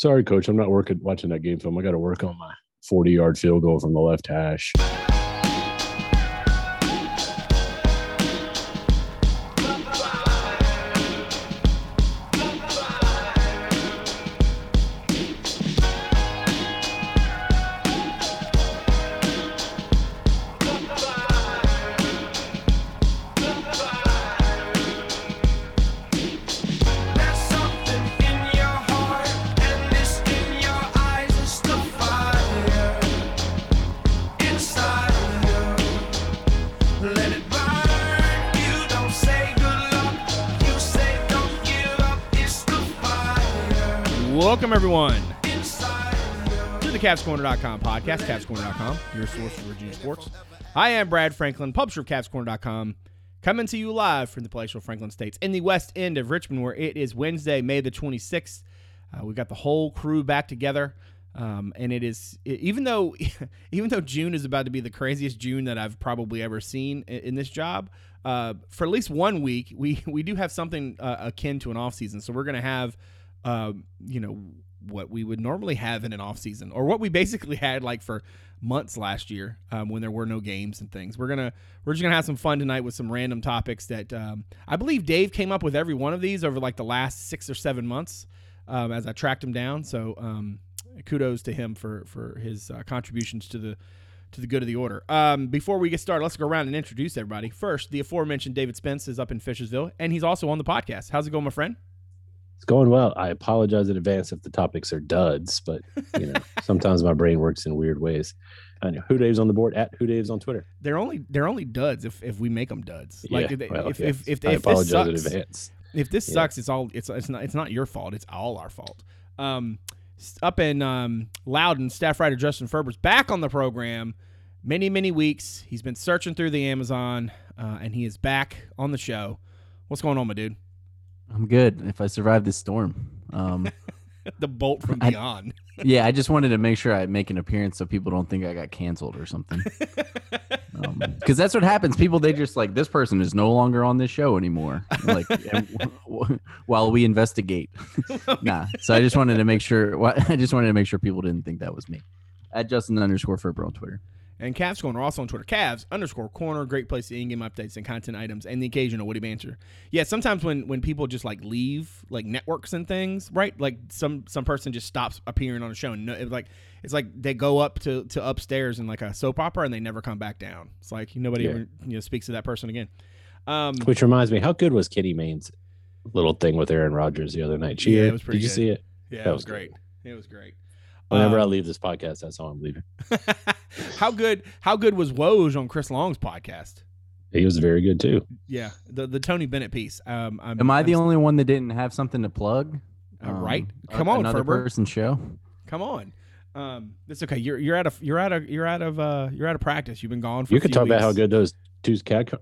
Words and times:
Sorry, 0.00 0.24
coach. 0.24 0.48
I'm 0.48 0.56
not 0.56 0.70
working 0.70 0.98
watching 1.02 1.28
that 1.28 1.42
game 1.42 1.58
film. 1.58 1.76
I 1.76 1.82
got 1.82 1.90
to 1.90 1.98
work 1.98 2.24
on 2.24 2.38
my 2.38 2.54
40 2.88 3.10
yard 3.10 3.38
field 3.38 3.60
goal 3.60 3.78
from 3.78 3.92
the 3.92 4.00
left 4.00 4.28
hash. 4.28 4.72
Everyone, 44.90 45.22
to 46.80 46.90
the 46.90 46.98
CavsCorner.com 46.98 47.78
podcast, 47.78 48.22
CavsCorner.com, 48.22 48.98
your 49.14 49.24
source 49.28 49.52
for 49.52 49.62
Virginia 49.66 49.94
sports. 49.94 50.28
I 50.74 50.90
am 50.90 51.08
Brad 51.08 51.32
Franklin, 51.32 51.72
publisher 51.72 52.00
of 52.00 52.06
CavsCorner.com, 52.06 52.96
coming 53.40 53.68
to 53.68 53.78
you 53.78 53.92
live 53.92 54.30
from 54.30 54.42
the 54.42 54.48
palatial 54.48 54.80
Franklin 54.80 55.12
States 55.12 55.38
in 55.40 55.52
the 55.52 55.60
west 55.60 55.92
end 55.94 56.18
of 56.18 56.32
Richmond, 56.32 56.64
where 56.64 56.74
it 56.74 56.96
is 56.96 57.14
Wednesday, 57.14 57.62
May 57.62 57.80
the 57.80 57.92
26th. 57.92 58.64
Uh, 59.14 59.24
we 59.24 59.32
got 59.32 59.48
the 59.48 59.54
whole 59.54 59.92
crew 59.92 60.24
back 60.24 60.48
together. 60.48 60.96
Um, 61.36 61.72
and 61.76 61.92
it 61.92 62.02
is 62.02 62.36
even 62.44 62.82
though 62.82 63.14
even 63.70 63.90
though 63.90 64.00
June 64.00 64.34
is 64.34 64.44
about 64.44 64.64
to 64.64 64.72
be 64.72 64.80
the 64.80 64.90
craziest 64.90 65.38
June 65.38 65.66
that 65.66 65.78
I've 65.78 66.00
probably 66.00 66.42
ever 66.42 66.60
seen 66.60 67.04
in, 67.06 67.18
in 67.20 67.34
this 67.36 67.48
job, 67.48 67.90
uh, 68.24 68.54
for 68.70 68.88
at 68.88 68.90
least 68.90 69.08
one 69.08 69.40
week 69.40 69.72
we 69.72 70.02
we 70.08 70.24
do 70.24 70.34
have 70.34 70.50
something 70.50 70.96
uh, 70.98 71.14
akin 71.20 71.60
to 71.60 71.70
an 71.70 71.76
off 71.76 71.94
season. 71.94 72.20
So 72.20 72.32
we're 72.32 72.42
gonna 72.42 72.60
have 72.60 72.96
um, 73.44 73.84
you 74.04 74.18
know 74.18 74.36
what 74.86 75.10
we 75.10 75.24
would 75.24 75.40
normally 75.40 75.74
have 75.76 76.04
in 76.04 76.12
an 76.12 76.20
off 76.20 76.38
season, 76.38 76.72
or 76.72 76.84
what 76.84 77.00
we 77.00 77.08
basically 77.08 77.56
had 77.68 77.82
like 77.82 78.02
for 78.02 78.22
months 78.62 78.96
last 78.96 79.30
year 79.30 79.58
um, 79.72 79.88
when 79.88 80.02
there 80.02 80.10
were 80.10 80.26
no 80.26 80.40
games 80.40 80.80
and 80.80 80.90
things. 80.90 81.18
We're 81.18 81.28
gonna 81.28 81.52
we're 81.84 81.94
just 81.94 82.02
gonna 82.02 82.14
have 82.14 82.24
some 82.24 82.36
fun 82.36 82.58
tonight 82.58 82.80
with 82.82 82.94
some 82.94 83.10
random 83.10 83.40
topics 83.40 83.86
that 83.86 84.12
um, 84.12 84.44
I 84.68 84.76
believe 84.76 85.06
Dave 85.06 85.32
came 85.32 85.52
up 85.52 85.62
with 85.62 85.74
every 85.74 85.94
one 85.94 86.12
of 86.12 86.20
these 86.20 86.44
over 86.44 86.60
like 86.60 86.76
the 86.76 86.84
last 86.84 87.28
six 87.28 87.48
or 87.48 87.54
seven 87.54 87.86
months 87.86 88.26
um, 88.68 88.92
as 88.92 89.06
I 89.06 89.12
tracked 89.12 89.42
him 89.42 89.52
down. 89.52 89.84
So 89.84 90.14
um, 90.18 90.58
kudos 91.04 91.42
to 91.42 91.52
him 91.52 91.74
for 91.74 92.04
for 92.06 92.38
his 92.38 92.70
uh, 92.70 92.82
contributions 92.86 93.48
to 93.48 93.58
the 93.58 93.76
to 94.32 94.40
the 94.40 94.46
good 94.46 94.62
of 94.62 94.66
the 94.66 94.76
order. 94.76 95.02
Um, 95.08 95.48
before 95.48 95.78
we 95.78 95.90
get 95.90 95.98
started, 96.00 96.22
let's 96.22 96.36
go 96.36 96.46
around 96.46 96.68
and 96.68 96.76
introduce 96.76 97.16
everybody. 97.16 97.50
First, 97.50 97.90
the 97.90 98.00
aforementioned 98.00 98.54
David 98.54 98.76
Spence 98.76 99.08
is 99.08 99.18
up 99.18 99.32
in 99.32 99.40
Fishersville, 99.40 99.90
and 99.98 100.12
he's 100.12 100.22
also 100.22 100.48
on 100.48 100.58
the 100.58 100.64
podcast. 100.64 101.10
How's 101.10 101.26
it 101.26 101.30
going, 101.30 101.44
my 101.44 101.50
friend? 101.50 101.76
It's 102.60 102.66
going 102.66 102.90
well. 102.90 103.14
I 103.16 103.28
apologize 103.30 103.88
in 103.88 103.96
advance 103.96 104.32
if 104.32 104.42
the 104.42 104.50
topics 104.50 104.92
are 104.92 105.00
duds, 105.00 105.60
but 105.60 105.80
you 106.18 106.26
know, 106.26 106.40
sometimes 106.62 107.02
my 107.02 107.14
brain 107.14 107.40
works 107.40 107.64
in 107.64 107.74
weird 107.74 107.98
ways. 107.98 108.34
I 108.82 108.90
know 108.90 109.00
HooDaves 109.08 109.40
on 109.40 109.48
the 109.48 109.54
board 109.54 109.72
at 109.72 109.98
HooDaves 109.98 110.28
on 110.28 110.40
Twitter. 110.40 110.66
They're 110.82 110.98
only 110.98 111.24
they're 111.30 111.48
only 111.48 111.64
duds 111.64 112.04
if, 112.04 112.22
if 112.22 112.38
we 112.38 112.50
make 112.50 112.68
them 112.68 112.82
duds. 112.82 113.24
Like 113.30 113.48
yeah, 113.48 113.56
if, 113.60 113.70
well, 113.70 113.88
if, 113.88 113.98
yeah. 113.98 114.06
if, 114.08 114.28
if, 114.28 114.44
I 114.44 114.50
if 114.50 114.56
this 114.56 114.56
apologize 114.58 115.06
in 115.08 115.16
sucks, 115.16 115.26
advance. 115.26 115.70
if 115.94 116.10
this 116.10 116.28
Yeah. 116.28 116.34
sucks, 116.34 116.58
it's 116.58 116.68
all 116.68 116.90
it's 116.92 117.08
it's 117.08 117.30
not 117.30 117.44
it's 117.44 117.54
not 117.54 117.72
your 117.72 117.86
fault. 117.86 118.12
It's 118.12 118.26
all 118.28 118.58
our 118.58 118.68
fault. 118.68 119.04
Um, 119.38 119.78
up 120.42 120.60
in 120.60 120.82
um, 120.82 121.30
Loudoun, 121.46 121.88
staff 121.88 122.20
writer 122.20 122.36
Justin 122.36 122.66
Ferber's 122.66 122.98
back 122.98 123.30
on 123.30 123.40
the 123.40 123.48
program. 123.48 124.14
Many 124.62 124.90
many 124.90 125.10
weeks. 125.12 125.64
He's 125.66 125.80
been 125.80 125.94
searching 125.94 126.34
through 126.34 126.50
the 126.50 126.66
Amazon, 126.66 127.32
uh, 127.56 127.78
and 127.80 127.94
he 127.94 128.04
is 128.04 128.18
back 128.18 128.68
on 128.78 128.90
the 128.90 128.98
show. 128.98 129.38
What's 129.88 130.02
going 130.02 130.18
on, 130.18 130.26
my 130.26 130.34
dude? 130.34 130.56
I'm 131.34 131.46
good 131.46 131.82
if 131.86 132.00
I 132.00 132.06
survive 132.06 132.44
this 132.44 132.56
storm. 132.56 132.94
Um, 133.32 133.68
the 134.38 134.48
bolt 134.48 134.82
from 134.82 134.98
I- 135.00 135.10
beyond. 135.10 135.54
yeah, 135.82 136.04
I 136.04 136.12
just 136.12 136.28
wanted 136.28 136.50
to 136.50 136.58
make 136.58 136.76
sure 136.76 136.92
I 136.94 137.06
make 137.06 137.30
an 137.30 137.38
appearance 137.38 137.78
so 137.78 137.86
people 137.86 138.10
don't 138.10 138.28
think 138.28 138.44
I 138.44 138.52
got 138.52 138.70
canceled 138.70 139.16
or 139.16 139.26
something. 139.26 139.62
Because 141.18 141.36
that's 141.36 141.52
what 141.52 141.62
happens. 141.62 141.94
People 141.94 142.20
they 142.20 142.32
just 142.32 142.56
like 142.56 142.72
this 142.72 142.88
person 142.88 143.20
is 143.20 143.34
no 143.34 143.52
longer 143.52 143.84
on 143.84 143.98
this 143.98 144.10
show 144.10 144.38
anymore. 144.38 144.82
Like 145.04 145.26
and 145.52 145.68
w- 145.76 145.90
w- 146.08 146.38
while 146.66 146.90
we 146.90 147.04
investigate. 147.04 147.68
nah. 148.40 148.66
So 148.80 148.94
I 148.94 149.00
just 149.00 149.14
wanted 149.14 149.36
to 149.36 149.44
make 149.44 149.60
sure. 149.60 150.02
I 150.06 150.36
just 150.36 150.54
wanted 150.54 150.68
to 150.68 150.72
make 150.72 150.86
sure 150.86 150.98
people 150.98 151.20
didn't 151.20 151.44
think 151.44 151.60
that 151.60 151.74
was 151.74 151.86
me. 151.90 152.00
At 152.52 152.70
Justin 152.70 152.96
underscore 152.98 153.36
Ferber 153.36 153.66
on 153.66 153.72
Twitter. 153.72 154.00
And 154.42 154.54
Cavs 154.54 154.80
Corner 154.80 155.00
also 155.00 155.20
on 155.22 155.28
Twitter. 155.28 155.44
Cavs 155.44 155.84
underscore 155.92 156.28
corner, 156.30 156.64
great 156.64 156.88
place 156.88 157.08
to 157.08 157.20
in-game 157.20 157.40
updates 157.40 157.76
and 157.76 157.84
content 157.84 158.16
items 158.16 158.46
and 158.46 158.62
the 158.62 158.66
occasional 158.66 159.06
Woody 159.06 159.20
Banter. 159.20 159.58
Yeah, 159.90 160.04
sometimes 160.04 160.42
when 160.42 160.66
when 160.66 160.80
people 160.80 161.06
just 161.06 161.24
like 161.24 161.44
leave 161.44 162.02
like 162.08 162.24
networks 162.24 162.72
and 162.72 162.88
things, 162.88 163.30
right? 163.32 163.58
Like 163.60 163.76
some 163.90 164.24
some 164.28 164.44
person 164.46 164.72
just 164.72 164.86
stops 164.86 165.20
appearing 165.26 165.62
on 165.62 165.70
a 165.70 165.74
show 165.74 165.92
and 165.92 166.06
no, 166.06 166.14
it's 166.14 166.32
like 166.32 166.46
it's 166.82 166.94
like 166.94 167.06
they 167.20 167.34
go 167.34 167.58
up 167.58 167.78
to 167.80 168.04
to 168.04 168.26
upstairs 168.26 168.78
in 168.78 168.86
like 168.86 169.02
a 169.02 169.12
soap 169.12 169.38
opera 169.38 169.64
and 169.64 169.74
they 169.74 169.80
never 169.80 170.00
come 170.00 170.18
back 170.18 170.38
down. 170.38 170.70
It's 170.80 170.90
like 170.90 171.14
nobody 171.14 171.44
Yeah. 171.44 171.50
ever 171.50 171.58
you 171.86 171.94
know 171.94 172.00
speaks 172.00 172.26
to 172.26 172.32
that 172.32 172.44
person 172.44 172.70
again. 172.70 172.88
Um, 173.46 173.74
Which 173.84 174.00
reminds 174.02 174.30
me, 174.32 174.38
how 174.38 174.52
good 174.52 174.72
was 174.72 174.88
Kenny 174.88 175.12
Mayne's 175.14 175.50
little 176.14 176.34
thing 176.34 176.56
with 176.56 176.70
Aaron 176.70 176.92
Rodgers 176.94 177.34
the 177.34 177.42
other 177.42 177.58
night? 177.58 177.80
She, 177.80 177.96
Yeah, 177.96 178.04
it 178.04 178.12
was 178.12 178.22
pretty 178.22 178.38
did 178.38 178.44
you 178.44 178.48
see 178.50 178.68
it? 178.70 178.82
yeah, 179.10 179.24
that 179.24 179.28
it 179.30 179.32
was 179.32 179.38
was 179.38 179.44
good. 179.44 179.52
great. 179.52 179.70
It 180.04 180.14
was 180.14 180.26
great. 180.26 180.54
Whenever 181.10 181.38
I 181.38 181.42
Um, 181.42 181.50
leave 181.50 181.66
this 181.66 181.78
podcast, 181.78 182.20
that's 182.20 182.38
how 182.38 182.46
I'm 182.46 182.60
leaving. 182.62 182.82
how 183.98 184.10
good 184.10 184.42
how 184.60 184.76
good 184.76 184.94
was 184.94 185.12
Woj 185.12 185.56
on 185.56 185.68
Chris 185.68 185.90
Long's 185.90 186.18
podcast? 186.18 186.82
He 187.32 187.44
was 187.44 187.58
very 187.58 187.80
good 187.80 188.00
too. 188.00 188.26
Yeah, 188.48 188.70
the 188.88 189.06
the 189.06 189.20
Tony 189.20 189.46
Bennett 189.46 189.70
piece. 189.72 190.00
Um, 190.06 190.40
I'm, 190.42 190.58
Am 190.60 190.70
I 190.70 190.82
the 190.82 190.94
I'm- 190.94 191.02
only 191.02 191.16
one 191.16 191.36
that 191.36 191.44
didn't 191.44 191.70
have 191.70 191.92
something 191.92 192.22
to 192.22 192.30
plug? 192.30 192.78
Uh, 193.24 193.32
right? 193.32 193.66
Come 193.90 194.08
on, 194.08 194.20
another 194.20 194.38
Ferber. 194.38 194.62
person's 194.62 194.88
show. 194.88 195.18
Come 195.66 195.82
on. 195.82 196.12
Um, 196.54 196.94
that's 197.06 197.22
okay. 197.22 197.36
You're 197.36 197.58
you're 197.58 197.76
out 197.76 197.86
of 197.86 198.02
you're 198.02 198.18
out 198.18 198.32
of 198.32 198.48
you're 198.48 198.66
out 198.66 198.82
of 198.82 198.98
uh 198.98 199.28
you're 199.32 199.46
out 199.46 199.54
of 199.54 199.60
practice. 199.60 200.02
You've 200.02 200.10
been 200.10 200.20
gone 200.20 200.46
for. 200.46 200.54
You 200.54 200.58
a 200.58 200.60
could 200.60 200.70
few 200.70 200.74
talk 200.80 200.86
about 200.86 201.00
how 201.00 201.12
good 201.12 201.30
those 201.30 201.54
two 201.82 201.96
cat 201.98 202.32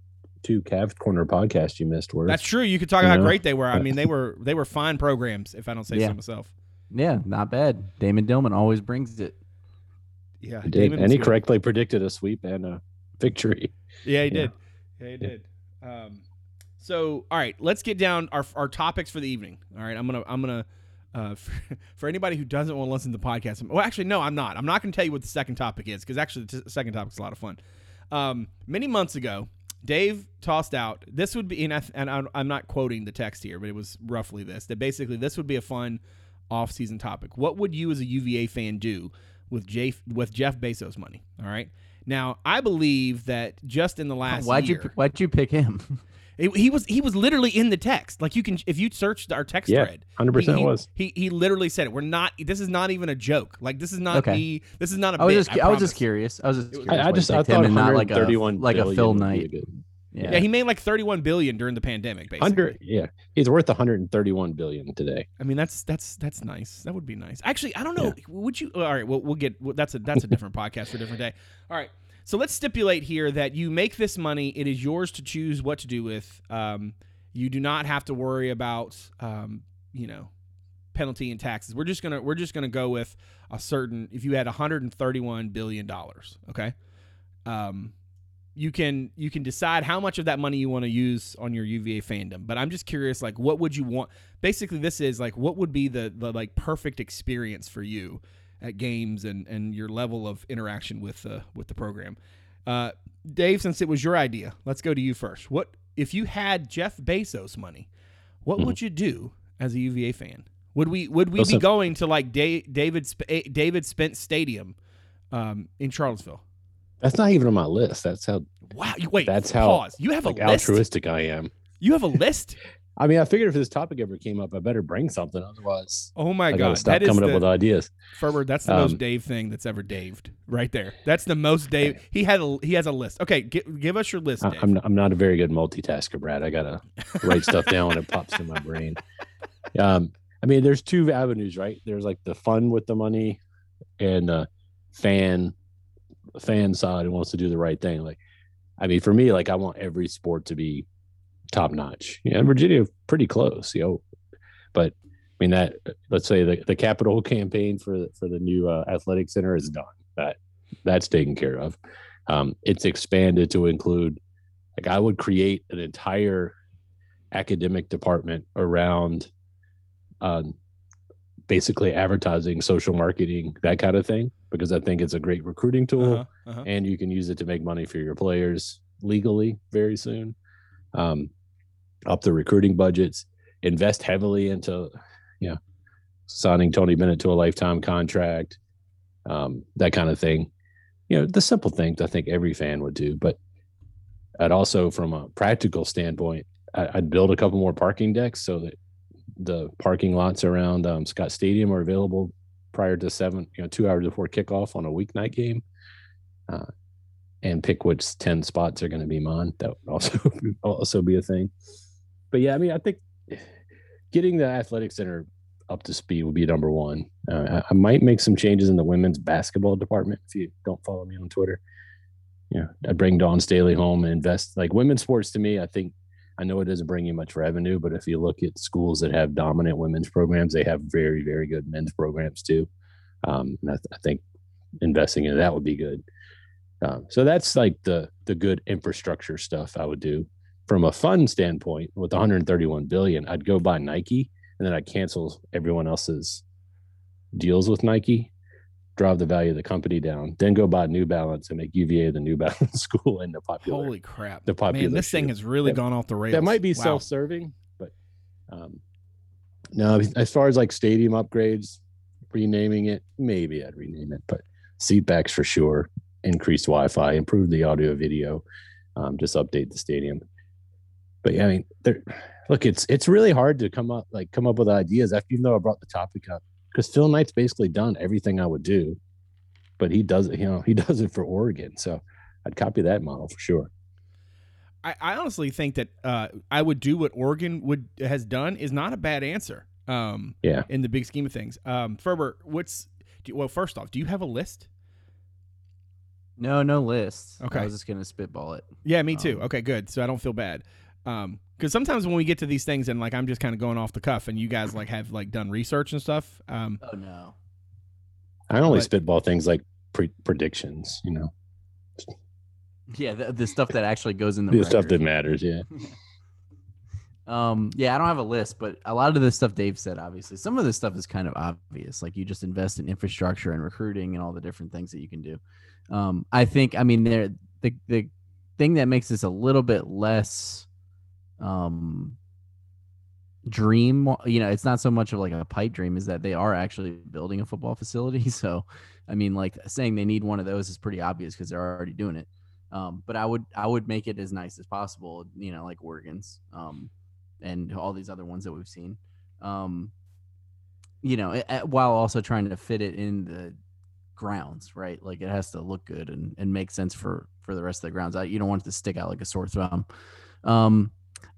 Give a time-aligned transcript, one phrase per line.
[0.43, 2.27] two Cav Corner podcasts you missed were.
[2.27, 2.63] That's true.
[2.63, 3.67] You could talk You about how great they were.
[3.67, 5.55] I mean, they were they were fine programs.
[5.55, 6.49] If I don't say so myself.
[6.95, 7.99] Yeah, not bad.
[7.99, 9.35] Damon Dillman always brings it.
[10.41, 11.25] Yeah, He did, Damon and was he good.
[11.25, 12.83] correctly predicted a sweep and a
[13.21, 13.73] victory.
[14.05, 14.31] Yeah, he Yeah.
[14.31, 14.53] did.
[15.01, 15.45] Yeah, he did.
[15.83, 16.21] Um,
[16.79, 19.59] so all right, let's get down our our topics for the evening.
[19.77, 20.65] All right, I'm gonna I'm gonna.
[21.15, 21.53] Uh, for,
[21.97, 24.57] for anybody who doesn't want to listen to the podcast, well, actually, no, I'm not.
[24.57, 26.69] I'm not going to tell you what the second topic is because actually, the t-
[26.69, 27.59] second topic is a lot of fun.
[28.13, 29.49] Um, many months ago,
[29.85, 33.43] Dave tossed out this would be, and, I, and I'm- I'm not quoting the text
[33.43, 35.99] here, but it was roughly this that basically this would be a fun
[36.51, 37.37] off-season topic.
[37.37, 39.11] What would you as a UVA fan do
[39.51, 41.23] with Jeff with Jeff Bezos money?
[41.43, 41.69] All right.
[42.07, 45.81] Now, I believe that just in the last Why'd year, you Why'd you pick him?
[46.39, 48.23] it- he was he was literally in the text.
[48.23, 50.89] Like you can if you searched our text Yeah, thread, 100% he- he- was.
[50.95, 51.93] He he literally said it.
[51.93, 52.33] We're not.
[52.39, 53.59] This is not even a joke.
[53.61, 54.33] Like this is not Okay.
[54.33, 54.63] me.
[54.79, 56.41] This is not a I was bit, just cu- I, was just curious.
[56.43, 56.91] I was just curious.
[56.93, 59.15] I, I just I picked him thought and not like a like a billion Phil
[59.15, 59.51] Knight.
[59.51, 59.85] good-
[60.19, 60.33] Yeah.
[60.33, 62.29] Yeah, he made like 31 billion during the pandemic.
[62.31, 65.29] Basically, Under yeah, he's worth 131 billion today.
[65.39, 66.83] I mean, that's that's that's nice.
[66.83, 67.41] That would be nice.
[67.45, 68.13] Actually, I don't know.
[68.29, 68.71] Would you?
[68.75, 69.07] All right.
[69.07, 69.61] Well, we'll get.
[69.61, 71.35] Well, that's a that's a different podcast for a different day.
[71.71, 71.91] All right.
[72.25, 74.51] So let's stipulate here that you make this money.
[74.51, 76.43] It is yours to choose what to do with.
[76.51, 76.93] Um,
[77.33, 79.63] you do not have to worry about, um,
[79.93, 80.29] you know,
[80.93, 81.75] penalty and taxes.
[81.75, 83.17] We're just gonna we're just gonna go with
[83.51, 84.09] a certain.
[84.13, 86.75] If you had 131 billion dollars, okay.
[87.47, 87.95] Um,
[88.59, 91.55] you can you can decide how much of that money you want to use on
[91.55, 92.45] your UVA fandom.
[92.45, 94.11] But I'm just curious, like, what would you want?
[94.41, 98.21] Basically, this is like, what would be the the like perfect experience for you
[98.61, 102.17] at games and and your level of interaction with uh, with the program.
[102.67, 102.91] Uh,
[103.33, 105.53] Dave, since it was your idea, let's go to you first.
[105.53, 107.89] What if you had Jeff Bezos money?
[108.43, 110.49] What would you do as a UVA fan?
[110.75, 114.75] Would we would we be going to like da- David Sp- David Spence Stadium
[115.31, 116.41] um, in Charlottesville?
[117.01, 118.03] That's not even on my list.
[118.05, 119.97] That's how Wow, you, wait, That's how, pause.
[119.99, 120.69] You have like a list.
[120.69, 121.51] altruistic I am.
[121.81, 122.57] You have a list.
[123.01, 125.41] I mean, I figured if this topic ever came up, I better bring something.
[125.43, 127.91] Otherwise, Oh my I god, gotta stop that is coming the, up with ideas.
[128.19, 130.95] Ferber, that's the most Um, Dave thing that's ever Daved right there.
[131.07, 132.01] That's the most Dave.
[132.11, 133.21] He had a he has a list.
[133.21, 134.61] Okay, gi- give us your list, Dave.
[134.61, 136.43] I'm not, I'm not a very good multitasker, Brad.
[136.43, 136.81] I gotta
[137.23, 138.97] write stuff down when it pops in my brain.
[139.79, 140.13] Um,
[140.43, 141.81] I mean, there's two avenues, right?
[141.87, 143.39] There's like the fun with the money,
[144.01, 144.47] and uh,
[144.93, 145.55] fan
[146.41, 148.03] fan side who wants to do the right thing.
[148.03, 148.19] Like,
[148.79, 150.87] I mean, for me, like I want every sport to be
[151.53, 152.21] top notch.
[152.25, 154.03] Yeah, Virginia pretty close, you know.
[154.73, 155.77] But I mean that
[156.11, 159.85] let's say the, the capital campaign for for the new uh, athletic center is done.
[160.17, 160.37] That
[160.85, 161.79] that's taken care of.
[162.27, 164.21] Um, it's expanded to include
[164.77, 166.55] like I would create an entire
[167.33, 169.31] academic department around
[170.21, 170.55] um,
[171.49, 175.87] basically advertising, social marketing, that kind of thing, because I think it's a great recruiting
[175.87, 176.65] tool Uh-huh, uh-huh.
[176.67, 180.35] and you can use it to make money for your players legally very soon.
[180.95, 181.31] Um,
[182.07, 183.27] up the recruiting budgets,
[183.63, 184.91] invest heavily into,
[185.41, 185.59] you know,
[186.27, 188.59] signing Tony Bennett to a lifetime contract,
[189.29, 190.51] um, that kind of thing.
[191.09, 193.17] You know, the simple things I think every fan would do.
[193.17, 193.39] But
[194.39, 198.75] I'd also, from a practical standpoint, I'd build a couple more parking decks so that
[199.39, 202.33] the parking lots around um, Scott Stadium are available
[202.73, 205.63] prior to seven, you know, two hours before kickoff on a weeknight game
[206.49, 206.65] uh,
[207.43, 209.53] and pick which 10 spots are going to be mine.
[209.59, 210.33] That would also
[210.63, 211.51] also be a thing.
[212.31, 212.99] But yeah, I mean, I think
[214.13, 215.27] getting the athletic center
[215.69, 217.07] up to speed would be number one.
[217.31, 220.83] Uh, I, I might make some changes in the women's basketball department if you don't
[220.85, 221.61] follow me on Twitter.
[222.51, 224.57] Yeah, I'd bring Dawn Staley home and invest.
[224.57, 225.93] Like women's sports to me, I think
[226.39, 229.13] I know it doesn't bring you much revenue, but if you look at schools that
[229.13, 232.69] have dominant women's programs, they have very, very good men's programs too.
[233.25, 234.21] Um, and I, th- I think
[234.81, 236.03] investing in that would be good.
[236.81, 240.27] Um, so that's like the the good infrastructure stuff I would do.
[240.69, 245.41] From a fund standpoint, with 131 billion, I'd go buy Nike and then I'd cancel
[245.53, 246.45] everyone else's
[247.37, 248.33] deals with Nike,
[248.99, 252.11] drive the value of the company down, then go buy New Balance and make UVA
[252.11, 253.83] the New Balance school and the popular.
[253.85, 254.45] Holy crap!
[254.45, 256.33] the popular Man, this thing has really That- gone off the rails.
[256.33, 256.83] that might be Wow.
[256.83, 257.93] self-serving, but
[258.51, 258.81] um,
[259.73, 260.01] no.
[260.17, 261.79] As far as like stadium upgrades,
[262.33, 264.41] renaming it, maybe I'd rename it, but
[264.79, 265.89] seat backs for sure.
[266.25, 268.43] Increased Wi-Fi, improve the audio video,
[268.97, 270.21] um, just update the stadium.
[271.23, 272.03] But yeah, I mean, there.
[272.51, 275.43] Look, it's it's really hard to come up like come up with ideas after even
[275.43, 276.43] though I brought the topic up
[276.79, 278.97] because Phil Knight's basically done everything I would do,
[279.79, 280.39] but he does it.
[280.39, 282.01] You know, he does it for Oregon, so
[282.47, 283.71] I'd copy that model for sure.
[284.85, 288.71] I, I honestly think that uh, I would do what Oregon would has done is
[288.71, 289.67] not a bad answer.
[289.89, 290.63] Um, Yeah.
[290.69, 291.59] in the big scheme of things.
[291.65, 292.87] Um, Ferber, what's
[293.25, 293.49] do, well?
[293.49, 294.69] First off, do you have a list?
[296.37, 297.43] No, no list.
[297.43, 297.59] Okay.
[297.59, 298.65] I was just gonna spitball it.
[298.85, 299.39] Yeah, me too.
[299.39, 299.91] Um, okay, good.
[299.91, 300.63] So I don't feel bad.
[301.07, 303.61] Um, because sometimes when we get to these things and like I'm just kind of
[303.61, 306.41] going off the cuff, and you guys like have like done research and stuff.
[306.49, 307.35] Um, Oh no.
[308.51, 311.33] I only But- spitball things like pre- predictions, you know,
[312.97, 315.43] Yeah, the, the stuff that actually goes in the, the stuff that matters.
[315.43, 315.63] Yeah.
[317.27, 319.99] Um, yeah, I don't have a list, but a lot of the stuff Dave said,
[319.99, 322.01] obviously, some of this stuff is kind of obvious.
[322.01, 325.11] Like you just invest in infrastructure and recruiting and all the different things that you
[325.11, 325.37] can do.
[325.91, 327.29] Um, I think, I mean, there
[327.61, 328.09] the the
[328.57, 330.67] thing that makes this a little bit less,
[331.41, 332.17] um,
[333.49, 334.15] dream.
[334.27, 336.55] You know, it's not so much of like a pipe dream, is that they are
[336.55, 338.31] actually building a football facility.
[338.31, 338.65] So,
[339.09, 341.93] I mean, like saying they need one of those is pretty obvious because they're already
[341.95, 342.29] doing it.
[342.71, 345.25] Um, but I would I would make it as nice as possible.
[345.37, 346.41] You know, like Oregon's.
[346.53, 346.91] Um,
[347.41, 348.97] and all these other ones that we've seen.
[349.41, 349.93] Um,
[351.03, 353.55] you know, a- a- while also trying to fit it in the
[354.17, 355.01] grounds, right?
[355.03, 357.83] Like it has to look good and, and make sense for for the rest of
[357.89, 358.17] the grounds.
[358.17, 359.87] I, you don't want it to stick out like a sore thumb.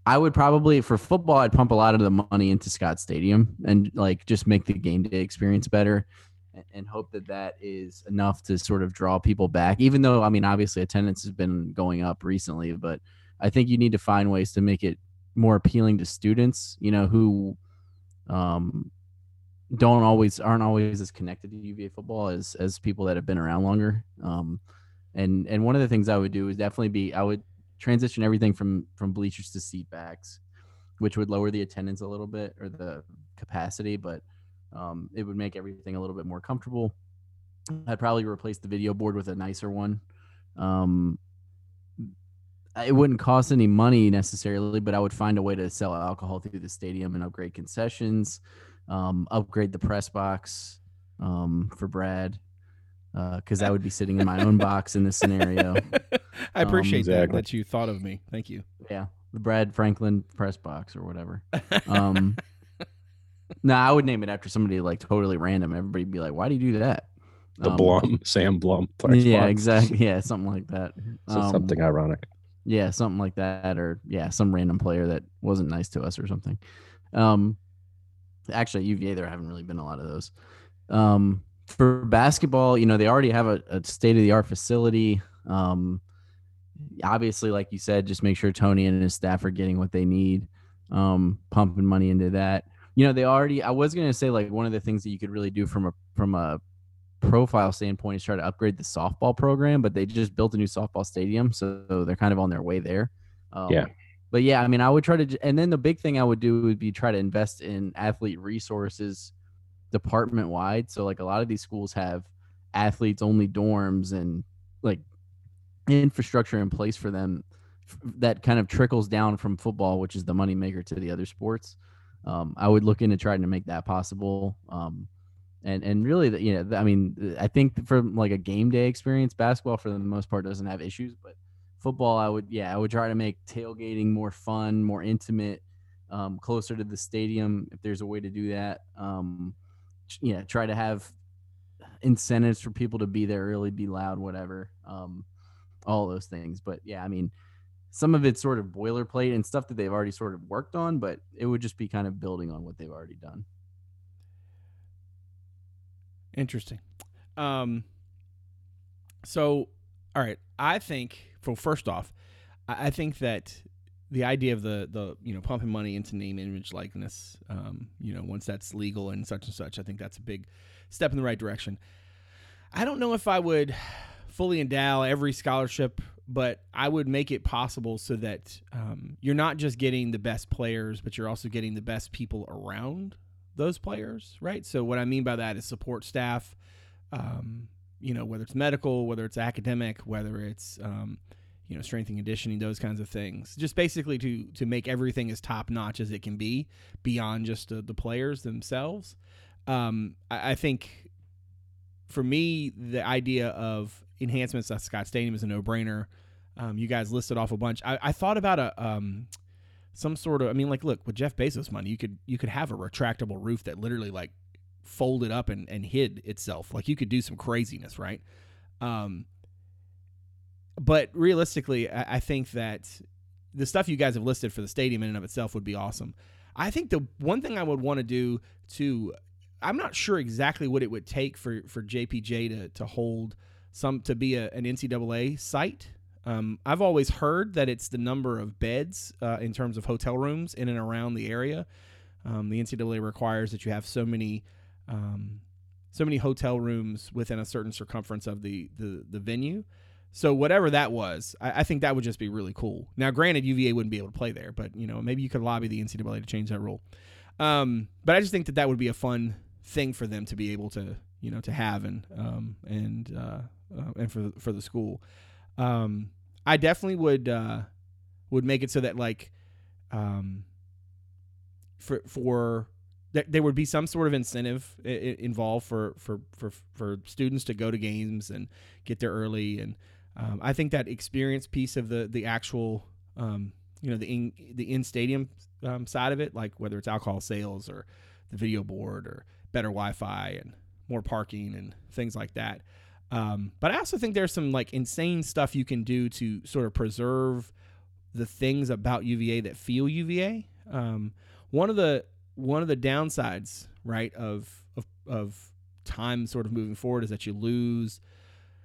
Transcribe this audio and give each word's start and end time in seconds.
I 0.07 0.19
would 0.19 0.35
probably 0.35 0.81
for 0.81 0.97
football, 0.99 1.37
I'd 1.39 1.53
pump 1.53 1.71
a 1.71 1.75
lot 1.75 1.95
of 1.95 2.01
the 2.01 2.11
money 2.11 2.51
into 2.51 2.71
Scott 2.71 2.99
Stadium 2.99 3.57
and 3.65 3.91
like 3.95 4.25
just 4.27 4.47
make 4.47 4.65
the 4.65 4.73
game 4.73 5.03
day 5.03 5.21
experience 5.21 5.69
better, 5.69 6.07
and, 6.55 6.65
and 6.73 6.89
hope 6.89 7.11
that 7.13 7.29
that 7.29 7.57
is 7.61 8.05
enough 8.09 8.43
to 8.45 8.59
sort 8.59 8.83
of 8.83 8.93
draw 8.93 9.19
people 9.19 9.49
back. 9.49 9.81
Even 9.81 10.03
though 10.03 10.23
I 10.23 10.29
mean, 10.29 10.45
obviously 10.45 10.83
attendance 10.83 11.23
has 11.25 11.33
been 11.33 11.73
going 11.73 12.03
up 12.03 12.25
recently, 12.25 12.73
but 12.73 13.01
I 13.41 13.51
think 13.51 13.69
you 13.69 13.79
need 13.79 13.93
to 13.93 13.99
find 13.99 14.31
ways 14.31 14.53
to 14.53 14.61
make 14.61 14.83
it 14.83 14.99
more 15.35 15.57
appealing 15.57 15.99
to 15.99 16.05
students, 16.05 16.77
you 16.81 16.91
know, 16.91 17.07
who 17.07 17.57
um, 18.29 18.91
don't 19.75 20.03
always 20.03 20.41
aren't 20.41 20.63
always 20.63 21.01
as 21.01 21.11
connected 21.11 21.51
to 21.51 21.57
UVA 21.57 21.89
football 21.89 22.29
as 22.29 22.55
as 22.57 22.79
people 22.79 23.05
that 23.07 23.17
have 23.17 23.27
been 23.27 23.39
around 23.39 23.65
longer. 23.65 24.05
Um, 24.23 24.61
and 25.15 25.47
and 25.47 25.65
one 25.65 25.75
of 25.75 25.83
the 25.83 25.89
things 25.89 26.09
I 26.09 26.17
would 26.17 26.33
do 26.33 26.49
is 26.49 26.57
definitely 26.57 26.89
be 26.89 27.15
I 27.15 27.23
would 27.23 27.43
transition 27.81 28.23
everything 28.23 28.53
from 28.53 28.87
from 28.95 29.13
bleachers 29.13 29.51
to 29.51 29.61
seat 29.61 29.91
backs, 29.91 30.39
which 30.99 31.17
would 31.17 31.29
lower 31.29 31.51
the 31.51 31.63
attendance 31.63 32.01
a 32.03 32.07
little 32.07 32.27
bit 32.29 32.55
or 32.61 32.69
the 32.69 33.03
capacity, 33.37 33.97
but 33.97 34.23
um, 34.73 35.11
it 35.15 35.25
would 35.25 35.37
make 35.37 35.57
everything 35.57 35.97
a 35.97 36.01
little 36.01 36.15
bit 36.15 36.27
more 36.27 36.41
comfortable. 36.41 36.95
I'd 37.87 37.99
probably 37.99 38.25
replace 38.25 38.59
the 38.59 38.69
video 38.69 38.95
board 38.95 39.17
with 39.17 39.29
a 39.29 39.35
nicer 39.35 39.71
one. 39.71 40.01
Um, 40.57 41.19
it 42.85 42.93
wouldn't 42.93 43.19
cost 43.19 43.51
any 43.51 43.67
money 43.67 44.11
necessarily, 44.11 44.81
but 44.81 44.95
I 44.95 45.01
would 45.01 45.13
find 45.13 45.39
a 45.39 45.43
way 45.43 45.55
to 45.57 45.69
sell 45.71 45.95
alcohol 45.95 46.39
through 46.39 46.61
the 46.61 46.69
stadium 46.69 47.15
and 47.15 47.25
upgrade 47.25 47.55
concessions, 47.55 48.41
um, 48.89 49.27
upgrade 49.31 49.73
the 49.73 49.79
press 49.79 50.09
box 50.09 50.79
um, 51.19 51.71
for 51.77 51.89
Brad, 51.89 52.39
because 53.13 53.63
I 53.63 53.71
would 53.73 53.83
be 53.83 53.91
sitting 53.91 54.19
in 54.21 54.27
my 54.27 54.43
own 54.43 54.57
box 54.59 54.97
in 54.97 55.05
this 55.05 55.17
scenario. 55.17 55.77
I 56.55 56.63
appreciate 56.63 57.07
that, 57.07 57.13
exactly. 57.25 57.37
that 57.37 57.53
you 57.53 57.65
thought 57.65 57.89
of 57.89 58.03
me. 58.03 58.21
Thank 58.31 58.49
you. 58.51 58.63
Yeah, 58.91 59.07
the 59.33 59.41
Brad 59.41 59.75
Franklin 59.75 60.25
press 60.37 60.57
box 60.57 60.97
or 60.97 61.03
whatever. 61.05 61.43
Um, 61.87 62.37
no, 63.63 63.75
I 63.75 63.91
would 63.91 64.05
name 64.05 64.23
it 64.23 64.29
after 64.29 64.49
somebody 64.49 64.81
like 64.81 65.01
totally 65.01 65.37
random. 65.37 65.75
Everybody'd 65.75 66.11
be 66.11 66.21
like, 66.21 66.33
"Why 66.33 66.49
do 66.49 66.55
you 66.55 66.73
do 66.73 66.79
that?" 66.79 67.09
The 67.59 67.71
Um, 67.71 67.77
Blum, 67.77 68.21
Sam 68.25 68.59
Blum. 68.59 68.89
Flex 68.99 69.25
Yeah, 69.25 69.41
box. 69.41 69.51
exactly. 69.51 69.97
Yeah, 69.99 70.21
something 70.21 70.51
like 70.51 70.67
that. 70.69 70.93
So 71.29 71.41
Um, 71.41 71.51
something 71.51 71.83
ironic. 71.83 72.25
Yeah, 72.65 72.91
something 72.91 73.19
like 73.19 73.35
that, 73.35 73.77
or 73.79 74.01
yeah, 74.07 74.29
some 74.29 74.55
random 74.55 74.79
player 74.79 75.09
that 75.09 75.25
wasn't 75.43 75.69
nice 75.69 75.89
to 75.91 76.01
us 76.03 76.19
or 76.19 76.27
something. 76.27 76.59
Um, 77.13 77.57
actually, 78.53 78.85
UVA 78.85 79.15
there 79.15 79.27
haven't 79.29 79.49
really 79.49 79.63
been 79.65 79.79
a 79.79 79.85
lot 79.85 79.99
of 79.99 80.07
those. 80.09 80.31
Um, 80.89 81.43
for 81.71 82.05
basketball, 82.05 82.77
you 82.77 82.87
know, 82.87 82.97
they 82.97 83.09
already 83.09 83.31
have 83.31 83.47
a, 83.47 83.63
a 83.69 83.85
state 83.85 84.17
of 84.17 84.23
the 84.23 84.33
art 84.33 84.47
facility. 84.47 85.23
Um, 85.47 86.01
obviously, 87.03 87.51
like 87.51 87.69
you 87.71 87.79
said, 87.79 88.07
just 88.07 88.23
make 88.23 88.37
sure 88.37 88.53
Tony 88.53 88.87
and 88.87 89.03
his 89.03 89.15
staff 89.15 89.45
are 89.45 89.51
getting 89.51 89.79
what 89.79 89.93
they 89.93 90.05
need. 90.05 90.47
Um, 90.91 91.39
pumping 91.51 91.85
money 91.85 92.11
into 92.11 92.31
that. 92.31 92.65
You 92.97 93.07
know, 93.07 93.13
they 93.13 93.25
already. 93.25 93.63
I 93.63 93.71
was 93.71 93.95
gonna 93.95 94.13
say 94.13 94.31
like 94.31 94.51
one 94.51 94.67
of 94.67 94.73
the 94.73 94.81
things 94.81 95.05
that 95.05 95.11
you 95.11 95.19
could 95.19 95.31
really 95.31 95.51
do 95.51 95.67
from 95.67 95.87
a 95.87 95.95
from 96.17 96.35
a 96.35 96.61
profile 97.21 97.71
standpoint 97.71 98.17
is 98.17 98.25
try 98.25 98.37
to 98.37 98.45
upgrade 98.45 98.77
the 98.77 98.83
softball 98.83 99.37
program, 99.37 99.83
but 99.83 99.95
they 99.95 100.07
just 100.07 100.35
built 100.35 100.55
a 100.55 100.57
new 100.57 100.65
softball 100.65 101.07
stadium, 101.07 101.53
so 101.53 101.85
they're 102.07 102.17
kind 102.17 102.33
of 102.33 102.39
on 102.39 102.51
their 102.51 102.63
way 102.63 102.81
there. 102.81 103.11
Um, 103.53 103.71
Yeah. 103.71 103.85
But 104.33 104.43
yeah, 104.43 104.63
I 104.63 104.69
mean, 104.69 104.81
I 104.81 104.89
would 104.89 105.03
try 105.03 105.17
to, 105.17 105.39
and 105.45 105.59
then 105.59 105.71
the 105.71 105.79
big 105.79 105.99
thing 105.99 106.19
I 106.19 106.23
would 106.23 106.39
do 106.39 106.63
would 106.63 106.79
be 106.79 106.93
try 106.93 107.11
to 107.11 107.19
invest 107.19 107.63
in 107.63 107.93
athlete 107.97 108.39
resources 108.39 109.33
department 109.91 110.49
wide. 110.49 110.91
So 110.91 111.05
like 111.05 111.21
a 111.21 111.25
lot 111.25 111.43
of 111.43 111.49
these 111.49 111.61
schools 111.61 111.93
have 111.95 112.25
athletes 112.75 113.23
only 113.23 113.49
dorms 113.49 114.13
and 114.13 114.45
like 114.83 115.01
infrastructure 115.89 116.61
in 116.61 116.71
place 116.71 116.97
for 116.97 117.11
them 117.11 117.45
that 118.19 118.43
kind 118.43 118.59
of 118.59 118.69
trickles 118.69 119.09
down 119.09 119.37
from 119.37 119.57
football, 119.57 119.99
which 119.99 120.15
is 120.15 120.25
the 120.25 120.35
moneymaker 120.35 120.85
to 120.85 120.95
the 120.95 121.11
other 121.11 121.27
sports. 121.27 121.77
Um, 122.25 122.55
I 122.57 122.69
would 122.69 122.85
look 122.85 123.03
into 123.03 123.17
trying 123.17 123.41
to 123.41 123.49
make 123.49 123.67
that 123.67 123.85
possible. 123.85 124.57
Um, 124.69 125.09
and 125.65 125.83
and 125.83 126.05
really, 126.05 126.29
the- 126.29 126.41
you 126.41 126.63
know, 126.63 126.77
I 126.77 126.85
mean, 126.85 127.37
I 127.39 127.49
think 127.49 127.87
from 127.87 128.15
like 128.15 128.33
a 128.33 128.39
game 128.39 128.71
day 128.71 128.87
experience, 128.87 129.35
basketball 129.35 129.77
for 129.77 129.91
the 129.91 129.99
most 129.99 130.31
part 130.31 130.45
doesn't 130.45 130.67
have 130.67 130.81
issues, 130.81 131.15
but 131.15 131.35
football, 131.79 132.17
I 132.19 132.29
would, 132.29 132.47
yeah, 132.49 132.73
I 132.73 132.77
would 132.77 132.91
try 132.91 133.09
to 133.09 133.15
make 133.15 133.39
tailgating 133.47 134.07
more 134.07 134.31
fun, 134.31 134.85
more 134.85 135.03
intimate, 135.03 135.63
um, 136.11 136.39
closer 136.39 136.77
to 136.77 136.85
the 136.85 136.97
stadium 136.97 137.69
if 137.73 137.81
there's 137.83 138.01
a 138.01 138.07
way 138.07 138.21
to 138.21 138.31
do 138.31 138.51
that. 138.51 138.83
Um, 138.97 139.55
ch- 140.11 140.19
yeah, 140.21 140.43
try 140.43 140.67
to 140.67 140.75
have 140.75 141.11
incentives 142.03 142.61
for 142.61 142.71
people 142.71 142.99
to 142.99 143.07
be 143.07 143.25
there 143.25 143.45
early, 143.47 143.71
be 143.71 143.87
loud, 143.87 144.19
whatever. 144.19 144.71
Um, 144.87 145.25
all 145.87 146.09
those 146.09 146.27
things. 146.27 146.61
But 146.61 146.81
yeah, 146.85 147.03
I 147.03 147.09
mean, 147.09 147.31
some 147.91 148.15
of 148.15 148.25
it's 148.25 148.43
sort 148.43 148.59
of 148.59 148.67
boilerplate 148.67 149.35
and 149.35 149.45
stuff 149.45 149.69
that 149.69 149.77
they've 149.77 149.93
already 149.93 150.11
sort 150.11 150.35
of 150.35 150.43
worked 150.45 150.75
on, 150.75 150.99
but 150.99 151.21
it 151.37 151.47
would 151.47 151.61
just 151.61 151.77
be 151.77 151.89
kind 151.89 152.07
of 152.07 152.21
building 152.21 152.51
on 152.53 152.65
what 152.65 152.77
they've 152.79 152.91
already 152.91 153.15
done. 153.15 153.45
Interesting. 156.37 156.81
Um, 157.37 157.85
so, 159.25 159.69
all 160.15 160.23
right, 160.23 160.39
I 160.59 160.79
think. 160.79 161.27
Well, 161.47 161.57
first 161.57 161.89
off, 161.89 162.13
I 162.69 162.91
think 162.91 163.19
that 163.19 163.63
the 164.11 164.25
idea 164.25 164.53
of 164.53 164.63
the 164.63 164.89
the 164.91 165.17
you 165.23 165.35
know 165.35 165.41
pumping 165.41 165.69
money 165.69 165.97
into 165.97 166.17
name, 166.17 166.39
image, 166.39 166.73
likeness, 166.73 167.37
um, 167.49 167.89
you 168.01 168.15
know, 168.15 168.23
once 168.25 168.45
that's 168.45 168.75
legal 168.75 169.11
and 169.11 169.27
such 169.27 169.47
and 169.47 169.55
such, 169.55 169.79
I 169.79 169.83
think 169.83 169.99
that's 169.99 170.19
a 170.19 170.23
big 170.23 170.47
step 170.89 171.13
in 171.13 171.17
the 171.17 171.23
right 171.23 171.39
direction. 171.39 171.79
I 172.73 172.85
don't 172.85 172.99
know 172.99 173.15
if 173.15 173.29
I 173.29 173.39
would 173.39 173.75
fully 174.29 174.61
endow 174.61 175.03
every 175.03 175.33
scholarship, 175.33 176.01
but 176.29 176.63
I 176.73 176.89
would 176.89 177.09
make 177.09 177.31
it 177.31 177.43
possible 177.43 177.99
so 177.99 178.17
that 178.17 178.61
um, 178.73 179.17
you're 179.21 179.35
not 179.35 179.57
just 179.57 179.79
getting 179.79 180.13
the 180.13 180.19
best 180.19 180.51
players, 180.51 181.01
but 181.01 181.19
you're 181.19 181.29
also 181.29 181.49
getting 181.49 181.75
the 181.75 181.83
best 181.83 182.13
people 182.13 182.45
around 182.49 183.17
those 183.57 183.79
players, 183.79 184.37
right? 184.41 184.65
So 184.65 184.85
what 184.85 184.99
I 184.99 185.05
mean 185.05 185.25
by 185.25 185.37
that 185.37 185.57
is 185.57 185.65
support 185.65 186.05
staff, 186.05 186.55
um, 187.13 187.69
you 188.01 188.15
know, 188.15 188.25
whether 188.25 188.45
it's 188.45 188.55
medical, 188.55 189.07
whether 189.07 189.25
it's 189.25 189.37
academic, 189.37 190.01
whether 190.03 190.41
it's 190.41 190.79
um, 190.83 191.19
you 191.71 191.77
know 191.77 191.83
strength 191.83 192.09
and 192.09 192.19
conditioning, 192.19 192.59
those 192.59 192.81
kinds 192.81 193.01
of 193.01 193.09
things. 193.09 193.55
Just 193.57 193.77
basically 193.77 194.19
to 194.19 194.45
to 194.57 194.67
make 194.67 194.89
everything 194.89 195.31
as 195.31 195.41
top 195.41 195.71
notch 195.71 196.01
as 196.01 196.11
it 196.11 196.21
can 196.21 196.37
be 196.37 196.67
beyond 197.05 197.47
just 197.47 197.73
uh, 197.73 197.81
the 197.85 197.95
players 197.95 198.43
themselves. 198.43 199.15
Um, 199.69 200.17
I, 200.31 200.51
I 200.51 200.55
think 200.57 201.11
for 202.09 202.25
me, 202.25 202.73
the 202.77 203.07
idea 203.07 203.51
of 203.51 204.05
enhancements 204.21 204.69
at 204.73 204.83
Scott 204.83 205.07
Stadium 205.07 205.35
is 205.35 205.45
a 205.45 205.47
no 205.47 205.63
brainer. 205.63 206.07
Um, 206.57 206.77
you 206.77 206.89
guys 206.89 207.13
listed 207.13 207.39
off 207.39 207.53
a 207.53 207.57
bunch. 207.57 207.81
I, 207.85 207.99
I 208.03 208.13
thought 208.13 208.37
about 208.37 208.59
a 208.59 208.75
um, 208.77 209.29
some 209.93 210.17
sort 210.17 210.43
of. 210.43 210.49
I 210.49 210.53
mean, 210.53 210.69
like, 210.69 210.83
look, 210.83 211.07
with 211.07 211.15
Jeff 211.15 211.37
Bezos 211.37 211.71
money, 211.71 211.89
you 211.89 211.97
could 211.97 212.19
you 212.27 212.37
could 212.37 212.49
have 212.49 212.73
a 212.73 212.77
retractable 212.77 213.39
roof 213.39 213.63
that 213.65 213.79
literally 213.79 214.11
like 214.11 214.33
folded 214.83 215.31
up 215.31 215.49
and, 215.49 215.69
and 215.69 215.87
hid 215.87 216.21
itself. 216.25 216.75
Like 216.75 216.89
you 216.89 216.97
could 216.97 217.09
do 217.09 217.23
some 217.23 217.37
craziness, 217.37 217.97
right? 217.97 218.21
Um, 218.81 219.27
but 220.81 221.11
realistically, 221.13 221.91
I, 221.91 222.17
I 222.17 222.21
think 222.21 222.53
that 222.53 222.89
the 223.55 223.67
stuff 223.67 223.89
you 223.89 223.97
guys 223.97 224.15
have 224.15 224.25
listed 224.25 224.53
for 224.53 224.63
the 224.63 224.69
stadium 224.69 225.03
in 225.03 225.11
and 225.11 225.19
of 225.19 225.25
itself 225.25 225.55
would 225.55 225.65
be 225.65 225.75
awesome. 225.75 226.15
I 226.57 226.71
think 226.71 226.91
the 226.91 227.07
one 227.19 227.43
thing 227.43 227.59
I 227.59 227.63
would 227.63 227.81
want 227.81 227.99
to 227.99 228.03
do 228.03 228.41
to 228.75 229.15
I'm 229.63 229.77
not 229.77 229.95
sure 229.95 230.19
exactly 230.19 230.67
what 230.67 230.83
it 230.83 230.91
would 230.91 231.07
take 231.07 231.37
for 231.37 231.63
for 231.69 231.83
JPJ 231.83 232.49
to 232.49 232.69
to 232.71 232.87
hold 232.87 233.37
some 233.73 234.01
to 234.03 234.15
be 234.15 234.35
a, 234.37 234.49
an 234.51 234.65
NCAA 234.65 235.39
site. 235.39 235.91
Um, 236.25 236.59
I've 236.67 236.83
always 236.83 237.11
heard 237.11 237.55
that 237.55 237.69
it's 237.69 237.89
the 237.89 237.99
number 237.99 238.39
of 238.39 238.59
beds 238.59 239.13
uh, 239.23 239.39
in 239.41 239.53
terms 239.53 239.77
of 239.77 239.87
hotel 239.87 240.17
rooms 240.19 240.55
in 240.55 240.69
and 240.69 240.79
around 240.79 241.15
the 241.15 241.29
area. 241.29 241.67
Um, 242.25 242.51
the 242.51 242.61
NCAA 242.61 243.03
requires 243.03 243.53
that 243.53 243.65
you 243.65 243.73
have 243.73 243.87
so 243.87 244.05
many 244.05 244.45
um, 244.89 245.41
so 245.91 246.05
many 246.05 246.19
hotel 246.19 246.59
rooms 246.59 247.11
within 247.13 247.39
a 247.39 247.45
certain 247.45 247.73
circumference 247.73 248.27
of 248.27 248.43
the 248.43 248.71
the, 248.79 249.05
the 249.09 249.21
venue. 249.21 249.65
So 250.13 250.35
whatever 250.35 250.71
that 250.71 250.93
was, 250.93 251.37
I, 251.41 251.61
I 251.61 251.63
think 251.63 251.83
that 251.83 251.95
would 251.95 252.05
just 252.05 252.19
be 252.19 252.29
really 252.29 252.53
cool. 252.55 252.89
Now, 252.97 253.11
granted, 253.11 253.45
UVA 253.45 253.73
wouldn't 253.73 253.91
be 253.91 253.99
able 253.99 254.11
to 254.11 254.19
play 254.19 254.33
there, 254.33 254.53
but 254.53 254.75
you 254.77 254.87
know 254.87 255.01
maybe 255.01 255.23
you 255.23 255.29
could 255.29 255.43
lobby 255.43 255.69
the 255.69 255.83
NCAA 255.83 256.21
to 256.21 256.27
change 256.27 256.51
that 256.51 256.61
rule. 256.61 256.81
Um, 257.39 257.89
but 258.05 258.17
I 258.17 258.21
just 258.21 258.33
think 258.33 258.47
that 258.47 258.57
that 258.57 258.69
would 258.69 258.79
be 258.79 258.89
a 258.89 258.95
fun 258.95 259.37
thing 259.65 259.93
for 259.93 260.07
them 260.07 260.25
to 260.27 260.37
be 260.37 260.53
able 260.53 260.69
to 260.71 260.97
you 261.21 261.31
know 261.31 261.41
to 261.41 261.53
have 261.53 261.85
and 261.85 262.07
um, 262.17 262.57
and 262.67 263.17
uh, 263.17 263.41
uh, 263.79 263.93
and 263.97 264.11
for 264.11 264.33
for 264.39 264.53
the 264.53 264.63
school. 264.63 265.03
Um, 265.59 266.11
I 266.47 266.57
definitely 266.57 266.97
would 266.97 267.29
uh, 267.29 267.63
would 268.31 268.45
make 268.45 268.63
it 268.63 268.71
so 268.71 268.81
that 268.81 268.97
like 268.97 269.31
um, 269.93 270.45
for 271.79 272.03
for 272.07 272.67
that 273.13 273.31
there 273.31 273.43
would 273.43 273.55
be 273.55 273.65
some 273.65 273.87
sort 273.87 274.07
of 274.07 274.15
incentive 274.15 274.77
involved 274.85 275.67
for, 275.67 275.95
for 275.99 276.21
for 276.33 276.53
for 276.75 276.99
students 277.05 277.45
to 277.45 277.55
go 277.55 277.71
to 277.71 277.79
games 277.79 278.31
and 278.31 278.49
get 278.85 279.01
there 279.01 279.13
early 279.13 279.61
and 279.61 279.77
um, 280.21 280.41
I 280.43 280.53
think 280.53 280.73
that 280.73 280.89
experience 280.89 281.47
piece 281.47 281.77
of 281.77 281.89
the 281.89 282.07
the 282.11 282.27
actual 282.27 282.85
um, 283.17 283.53
you 283.81 283.91
know 283.91 283.97
the 283.97 284.07
in 284.07 284.33
the 284.55 284.73
in 284.73 284.85
stadium 284.85 285.29
um, 285.65 285.87
side 285.87 286.13
of 286.13 286.21
it 286.21 286.35
like 286.35 286.53
whether 286.59 286.79
it's 286.79 286.89
alcohol 286.89 287.21
sales 287.21 287.69
or 287.69 287.87
the 288.31 288.37
video 288.37 288.63
board 288.63 289.07
or 289.07 289.25
better 289.53 289.69
Wi-Fi 289.69 290.39
and 290.41 290.55
more 290.89 291.03
parking 291.03 291.55
and 291.55 291.75
things 291.93 292.15
like 292.15 292.35
that. 292.35 292.61
Um, 293.13 293.53
but 293.61 293.73
I 293.73 293.79
also 293.79 293.99
think 293.99 294.15
there's 294.15 294.33
some 294.33 294.53
like 294.53 294.73
insane 294.73 295.23
stuff 295.23 295.57
you 295.57 295.65
can 295.65 295.83
do 295.83 296.09
to 296.11 296.47
sort 296.47 296.67
of 296.67 296.75
preserve 296.75 297.53
the 298.15 298.27
things 298.27 298.71
about 298.71 299.05
UVA 299.05 299.41
that 299.43 299.57
feel 299.57 299.89
UVA. 299.89 300.47
Um, 300.71 301.13
one 301.51 301.71
of 301.71 301.77
the 301.77 302.05
one 302.35 302.63
of 302.63 302.69
the 302.69 302.77
downsides, 302.77 303.67
right, 303.85 304.15
of 304.15 304.63
of 304.77 304.87
of 305.07 305.51
time 305.85 306.27
sort 306.27 306.47
of 306.47 306.53
moving 306.53 306.75
forward 306.75 307.03
is 307.03 307.11
that 307.11 307.27
you 307.27 307.33
lose 307.33 308.01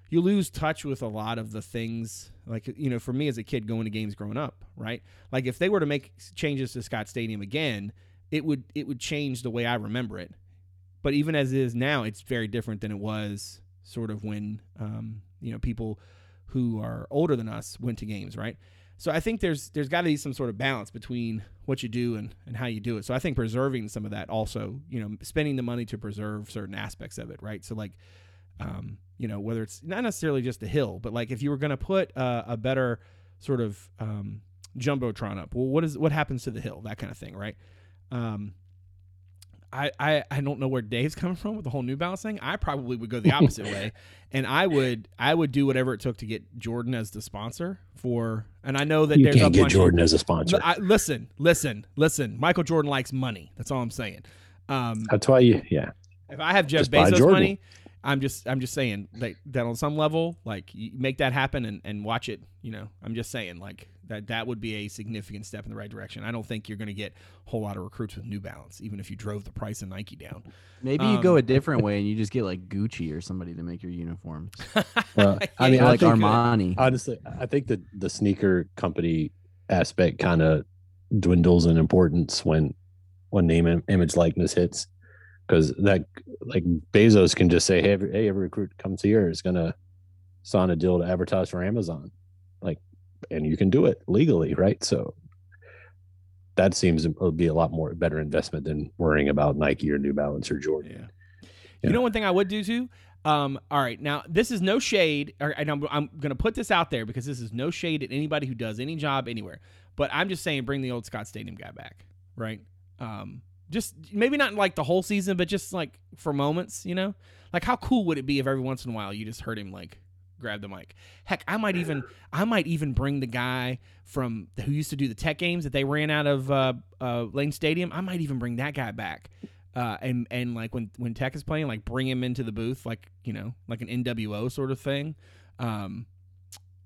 you 0.10 0.22
lose 0.22 0.50
touch 0.50 0.86
with 0.86 1.02
a 1.02 1.08
lot 1.08 1.38
of 1.38 1.52
the 1.52 1.62
things 1.62 2.32
like 2.46 2.68
you 2.78 2.90
know 2.90 3.00
for 3.00 3.14
me 3.14 3.28
as 3.28 3.38
a 3.38 3.44
kid 3.44 3.68
going 3.68 3.86
to 3.86 3.90
games 3.90 4.16
growing 4.16 4.38
up 4.38 4.64
right 4.76 5.02
like 5.32 5.46
if 5.46 5.58
they 5.58 5.70
were 5.70 5.80
to 5.80 5.86
make 5.86 6.12
changes 6.36 6.74
to 6.74 6.82
scott 6.82 7.08
stadium 7.08 7.42
again 7.42 7.92
it 8.32 8.46
would 8.46 8.64
it 8.76 8.88
would 8.88 9.00
change 9.00 9.42
the 9.42 9.50
way 9.50 9.66
i 9.66 9.76
remember 9.76 10.18
it 10.20 10.32
but 11.02 11.14
even 11.14 11.36
as 11.36 11.54
it 11.54 11.60
is 11.60 11.76
now 11.76 12.04
it's 12.04 12.22
very 12.22 12.48
different 12.48 12.82
than 12.82 12.92
it 12.92 13.00
was 13.00 13.62
sort 13.84 14.10
of 14.10 14.24
when 14.24 14.62
um, 14.80 15.22
you 15.40 15.52
know 15.52 15.60
people 15.60 16.00
who 16.48 16.82
are 16.82 17.06
older 17.10 17.36
than 17.36 17.50
us 17.50 17.78
went 17.82 17.98
to 18.00 18.06
games, 18.06 18.38
right? 18.38 18.58
So 18.98 19.12
I 19.12 19.20
think 19.20 19.42
there's 19.42 19.70
there's 19.72 19.90
got 19.90 20.02
to 20.02 20.06
be 20.06 20.16
some 20.18 20.34
sort 20.34 20.50
of 20.50 20.58
balance 20.58 20.90
between 20.90 21.44
what 21.66 21.84
you 21.84 21.90
do 21.90 22.16
and, 22.16 22.34
and 22.46 22.56
how 22.56 22.68
you 22.68 22.80
do 22.80 22.98
it. 22.98 23.04
So 23.04 23.14
I 23.14 23.20
think 23.20 23.36
preserving 23.36 23.90
some 23.90 24.06
of 24.06 24.12
that 24.12 24.30
also, 24.30 24.80
you 24.90 25.02
know, 25.02 25.18
spending 25.22 25.58
the 25.58 25.64
money 25.64 25.86
to 25.86 25.98
preserve 25.98 26.50
certain 26.50 26.76
aspects 26.76 27.18
of 27.18 27.30
it, 27.30 27.42
right? 27.42 27.64
So 27.66 27.76
like, 27.76 27.92
um, 28.62 28.98
you 29.18 29.28
know, 29.28 29.40
whether 29.40 29.62
it's 29.64 29.82
not 29.84 30.04
necessarily 30.04 30.42
just 30.42 30.60
the 30.60 30.68
hill, 30.68 31.00
but 31.00 31.14
like 31.14 31.32
if 31.32 31.42
you 31.42 31.50
were 31.50 31.58
going 31.58 31.70
to 31.72 31.78
put 31.78 32.16
uh, 32.18 32.44
a 32.48 32.58
better 32.58 33.00
sort 33.40 33.62
of 33.62 33.90
um, 34.00 34.42
jumbotron 34.78 35.40
up, 35.40 35.54
well, 35.56 35.68
what 35.68 35.84
is 35.84 35.98
what 35.98 36.12
happens 36.12 36.44
to 36.44 36.52
the 36.52 36.62
hill? 36.62 36.82
That 36.82 36.98
kind 36.98 37.12
of 37.12 37.18
thing, 37.18 37.36
right? 37.36 37.56
Um, 38.12 38.54
I, 39.74 39.92
I, 40.00 40.24
I 40.32 40.40
don't 40.42 40.60
know 40.60 40.68
where 40.68 40.82
Dave's 40.82 41.16
coming 41.22 41.36
from 41.36 41.56
with 41.56 41.64
the 41.66 41.70
whole 41.70 41.82
New 41.84 41.96
Balance 41.98 42.22
thing. 42.22 42.40
I 42.42 42.56
probably 42.56 42.96
would 42.98 43.10
go 43.10 43.20
the 43.20 43.32
opposite 43.32 43.66
way, 43.66 43.92
and 44.32 44.48
I 44.48 44.68
would 44.68 45.08
I 45.20 45.34
would 45.34 45.52
do 45.52 45.66
whatever 45.66 45.94
it 45.94 46.00
took 46.02 46.18
to 46.18 46.26
get 46.26 46.58
Jordan 46.58 46.94
as 46.96 47.12
the 47.12 47.22
sponsor 47.22 47.80
for. 47.96 48.46
And 48.64 48.78
I 48.78 48.84
know 48.84 49.06
that 49.06 49.18
You 49.18 49.26
there's 49.26 49.36
a 49.36 49.40
can't 49.40 49.54
get 49.54 49.62
bunch 49.62 49.74
of- 49.74 49.78
Jordan 49.80 50.00
as 50.00 50.14
a 50.14 50.18
sponsor. 50.20 50.60
I, 50.64 50.78
listen, 50.78 51.30
listen, 51.38 51.86
listen. 51.96 52.38
Michael 52.40 52.64
Jordan 52.64 52.90
likes 52.90 53.12
money. 53.14 53.52
That's 53.58 53.70
all 53.72 53.82
I'm 53.82 53.92
saying. 53.92 54.22
Um, 54.68 55.06
That's 55.12 55.28
why 55.28 55.40
you, 55.40 55.62
yeah. 55.70 55.92
if 56.30 56.40
I 56.40 56.54
have 56.54 56.66
Jeff 56.66 56.90
Just 56.90 56.92
Bezos 56.92 57.18
Jordan. 57.18 57.32
money, 57.34 57.60
I'm 58.06 58.22
just 58.22 58.48
I'm 58.48 58.60
just 58.60 58.74
saying 58.74 59.08
that, 59.16 59.34
that 59.48 59.66
on 59.66 59.76
some 59.76 59.98
level, 59.98 60.38
like 60.46 60.74
you 60.74 60.92
make 60.94 61.18
that 61.18 61.34
happen 61.34 61.66
and, 61.66 61.82
and 61.84 62.06
watch 62.06 62.30
it. 62.30 62.42
You 62.62 62.72
know, 62.72 62.88
I'm 63.04 63.16
just 63.16 63.32
saying 63.32 63.60
like 63.60 63.90
that 64.08 64.28
that 64.28 64.46
would 64.46 64.62
be 64.62 64.76
a 64.76 64.88
significant 64.88 65.46
step 65.48 65.66
in 65.66 65.72
the 65.72 65.76
right 65.76 65.90
direction. 65.90 66.24
I 66.24 66.32
don't 66.32 66.46
think 66.46 66.70
you're 66.70 66.78
going 66.78 66.88
to 66.88 66.94
get 66.94 67.14
a 67.48 67.50
whole 67.50 67.62
lot 67.62 67.76
of 67.78 67.84
recruits 67.84 68.16
with 68.16 68.26
New 68.26 68.40
Balance, 68.40 68.80
even 68.82 69.00
if 69.00 69.10
you 69.10 69.16
drove 69.16 69.44
the 69.44 69.52
price 69.52 69.82
of 69.82 69.90
Nike 69.90 70.16
down. 70.16 70.44
Maybe 70.84 71.04
you 71.06 71.20
go 71.22 71.32
Um, 71.34 71.38
a 71.40 71.42
different 71.42 71.82
way 71.84 71.98
and 71.98 72.08
you 72.08 72.16
just 72.16 72.32
get 72.32 72.44
like 72.44 72.70
Gucci 72.70 73.12
or 73.16 73.20
somebody 73.22 73.56
to 73.56 73.64
make 73.64 73.82
your 73.82 73.92
uniforms. 73.92 74.52
Well, 75.16 75.40
I 75.58 75.70
mean, 75.72 75.80
Yeah, 75.80 75.86
I 75.86 75.90
like 75.90 76.00
think- 76.02 76.14
Armani. 76.16 76.76
honestly, 76.78 77.18
I 77.40 77.46
think 77.48 77.68
that 77.68 77.80
the 77.98 78.10
sneaker 78.10 78.68
company 78.76 79.32
aspect 79.70 80.20
kind 80.20 80.42
of 80.44 80.66
dwindles 81.20 81.66
in 81.66 81.78
importance 81.78 82.44
when 82.46 82.74
when 83.30 83.48
name 83.48 83.66
and 83.66 83.82
image 83.90 84.16
likeness 84.16 84.54
hits, 84.54 84.88
because 85.46 85.74
that 85.78 86.06
like 86.42 86.64
Bezos 86.92 87.36
can 87.36 87.50
just 87.50 87.66
say, 87.66 87.82
hey, 87.82 87.92
every, 87.92 88.12
hey, 88.12 88.28
every 88.28 88.44
recruit 88.44 88.78
comes 88.78 89.02
here 89.02 89.30
is 89.30 89.42
gonna 89.42 89.76
sign 90.44 90.70
a 90.70 90.76
deal 90.76 91.00
to 91.00 91.06
advertise 91.06 91.50
for 91.50 91.64
Amazon, 91.64 92.12
like, 92.62 92.80
and 93.32 93.46
you 93.46 93.58
can 93.58 93.70
do 93.70 93.86
it 93.86 94.02
legally, 94.08 94.54
right? 94.54 94.84
So 94.84 95.14
that 96.56 96.74
seems 96.74 97.04
to 97.04 97.32
be 97.32 97.48
a 97.48 97.54
lot 97.54 97.72
more 97.72 97.94
better 97.94 98.20
investment 98.20 98.66
than 98.66 98.92
worrying 98.98 99.30
about 99.30 99.58
Nike 99.58 99.92
or 99.92 99.98
New 99.98 100.14
Balance 100.14 100.50
or 100.50 100.58
Jordan. 100.58 100.92
Yeah. 100.92 101.50
Yeah. 101.82 101.90
You 101.90 101.94
know 101.94 102.02
one 102.02 102.14
thing 102.14 102.24
I 102.24 102.32
would 102.32 102.48
do 102.48 102.64
too. 102.64 102.90
Um, 103.26 103.60
all 103.72 103.82
right, 103.82 104.00
now 104.00 104.24
this 104.30 104.52
is 104.52 104.62
no 104.62 104.78
shade, 104.78 105.34
or, 105.42 105.50
and 105.50 105.70
I'm, 105.70 105.86
I'm 105.90 106.10
going 106.20 106.30
to 106.30 106.36
put 106.36 106.54
this 106.54 106.70
out 106.70 106.92
there 106.92 107.08
because 107.08 107.26
this 107.26 107.40
is 107.40 107.52
no 107.52 107.72
shade 107.72 108.04
at 108.04 108.12
anybody 108.12 108.46
who 108.46 108.54
does 108.54 108.80
any 108.80 108.96
job 108.96 109.28
anywhere. 109.28 109.62
But 109.96 110.12
I'm 110.14 110.30
just 110.30 110.44
saying, 110.44 110.66
bring 110.66 110.82
the 110.82 110.92
old 110.92 111.08
Scott 111.08 111.28
Stadium 111.28 111.56
guy 111.56 111.72
back, 111.72 112.06
right? 112.36 112.62
Um, 113.00 113.42
just 113.70 113.96
maybe 114.12 114.38
not 114.38 114.54
like 114.54 114.76
the 114.76 114.84
whole 114.84 115.04
season, 115.04 115.38
but 115.38 115.48
just 115.48 115.74
like 115.74 116.00
for 116.16 116.34
moments, 116.34 116.86
you 116.86 116.96
know. 116.96 117.16
Like 117.54 117.64
how 117.64 117.78
cool 117.78 118.06
would 118.06 118.18
it 118.18 118.26
be 118.26 118.40
if 118.40 118.48
every 118.48 118.62
once 118.62 118.86
in 118.86 118.92
a 118.92 118.94
while 118.94 119.14
you 119.14 119.26
just 119.26 119.42
heard 119.42 119.58
him 119.58 119.72
like 119.72 120.00
grab 120.40 120.62
the 120.62 120.68
mic? 120.68 120.96
Heck, 121.24 121.44
I 121.48 121.58
might 121.58 121.76
even 121.76 122.04
I 122.34 122.46
might 122.46 122.68
even 122.68 122.94
bring 122.94 123.20
the 123.20 123.28
guy 123.28 123.80
from 124.04 124.48
who 124.64 124.72
used 124.72 124.90
to 124.90 124.96
do 124.96 125.08
the 125.08 125.16
tech 125.16 125.38
games 125.38 125.64
that 125.64 125.74
they 125.74 125.84
ran 125.84 126.10
out 126.10 126.28
of 126.28 126.52
uh, 126.52 126.74
uh, 127.00 127.24
Lane 127.24 127.52
Stadium. 127.52 127.92
I 127.94 128.02
might 128.02 128.22
even 128.22 128.40
bring 128.40 128.58
that 128.58 128.74
guy 128.74 128.92
back 128.92 129.30
uh, 129.76 129.98
and 130.02 130.28
and 130.32 130.56
like 130.56 130.74
when 130.74 130.90
when 130.98 131.14
Tech 131.14 131.36
is 131.36 131.44
playing, 131.44 131.68
like 131.68 131.84
bring 131.84 132.08
him 132.08 132.24
into 132.24 132.44
the 132.44 132.52
booth, 132.52 132.86
like 132.86 133.12
you 133.24 133.34
know, 133.34 133.54
like 133.68 133.82
an 133.82 133.88
NWO 133.88 134.52
sort 134.52 134.72
of 134.72 134.80
thing. 134.80 135.16
Um, 135.60 136.06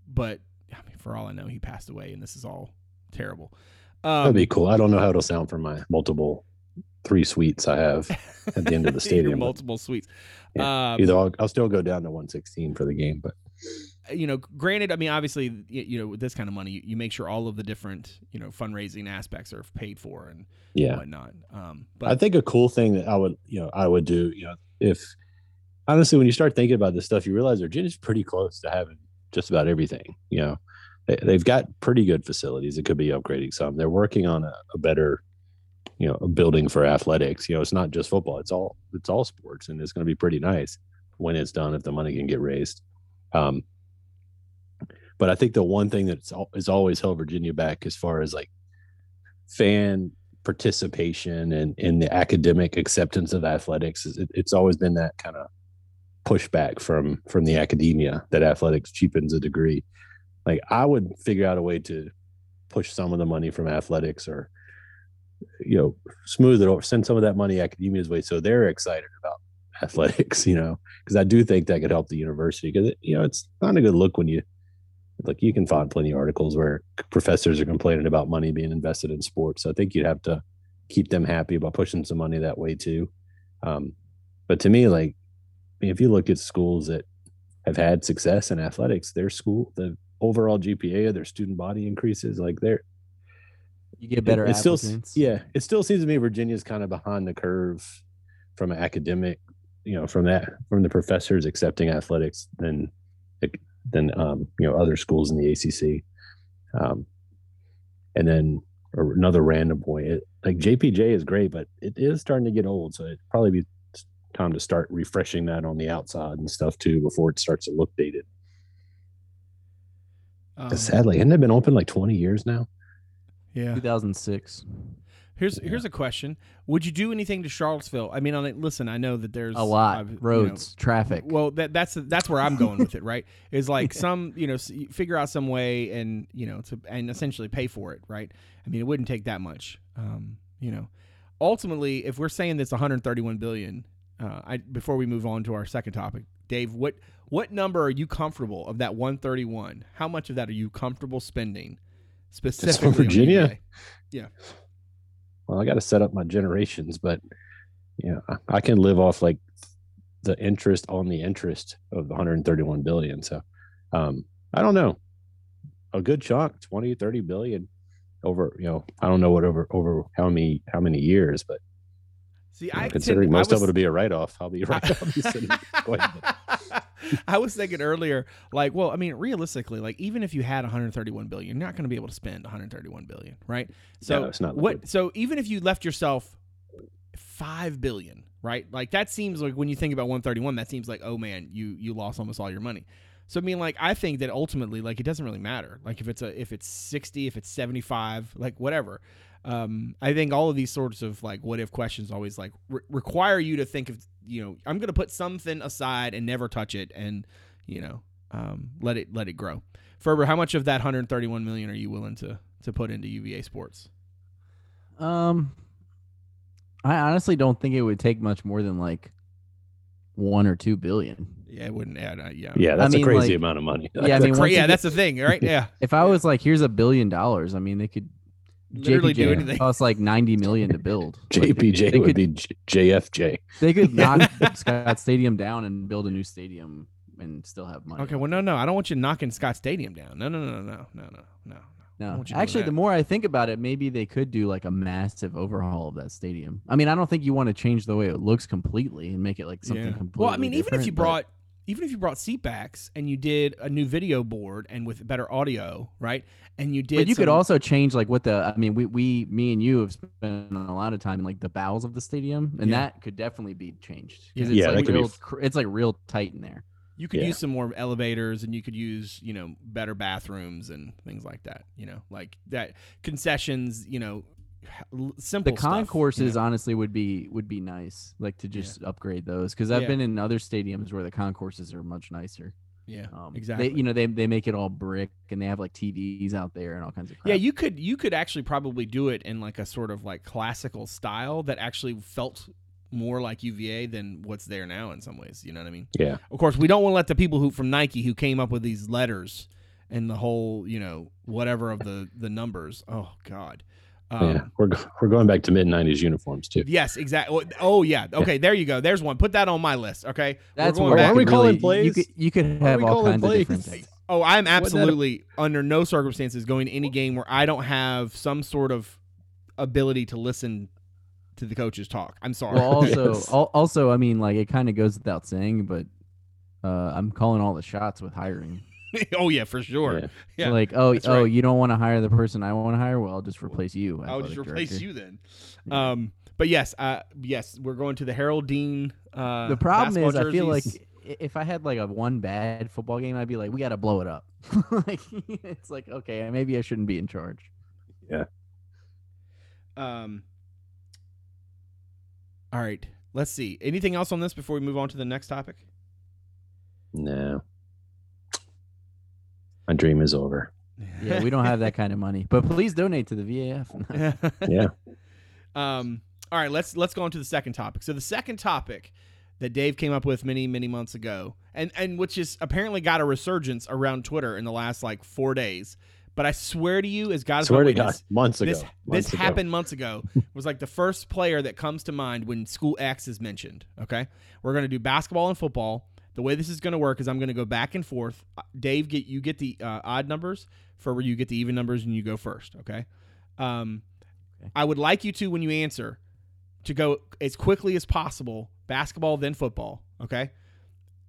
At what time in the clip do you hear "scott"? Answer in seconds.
234.56-235.00, 239.32-239.56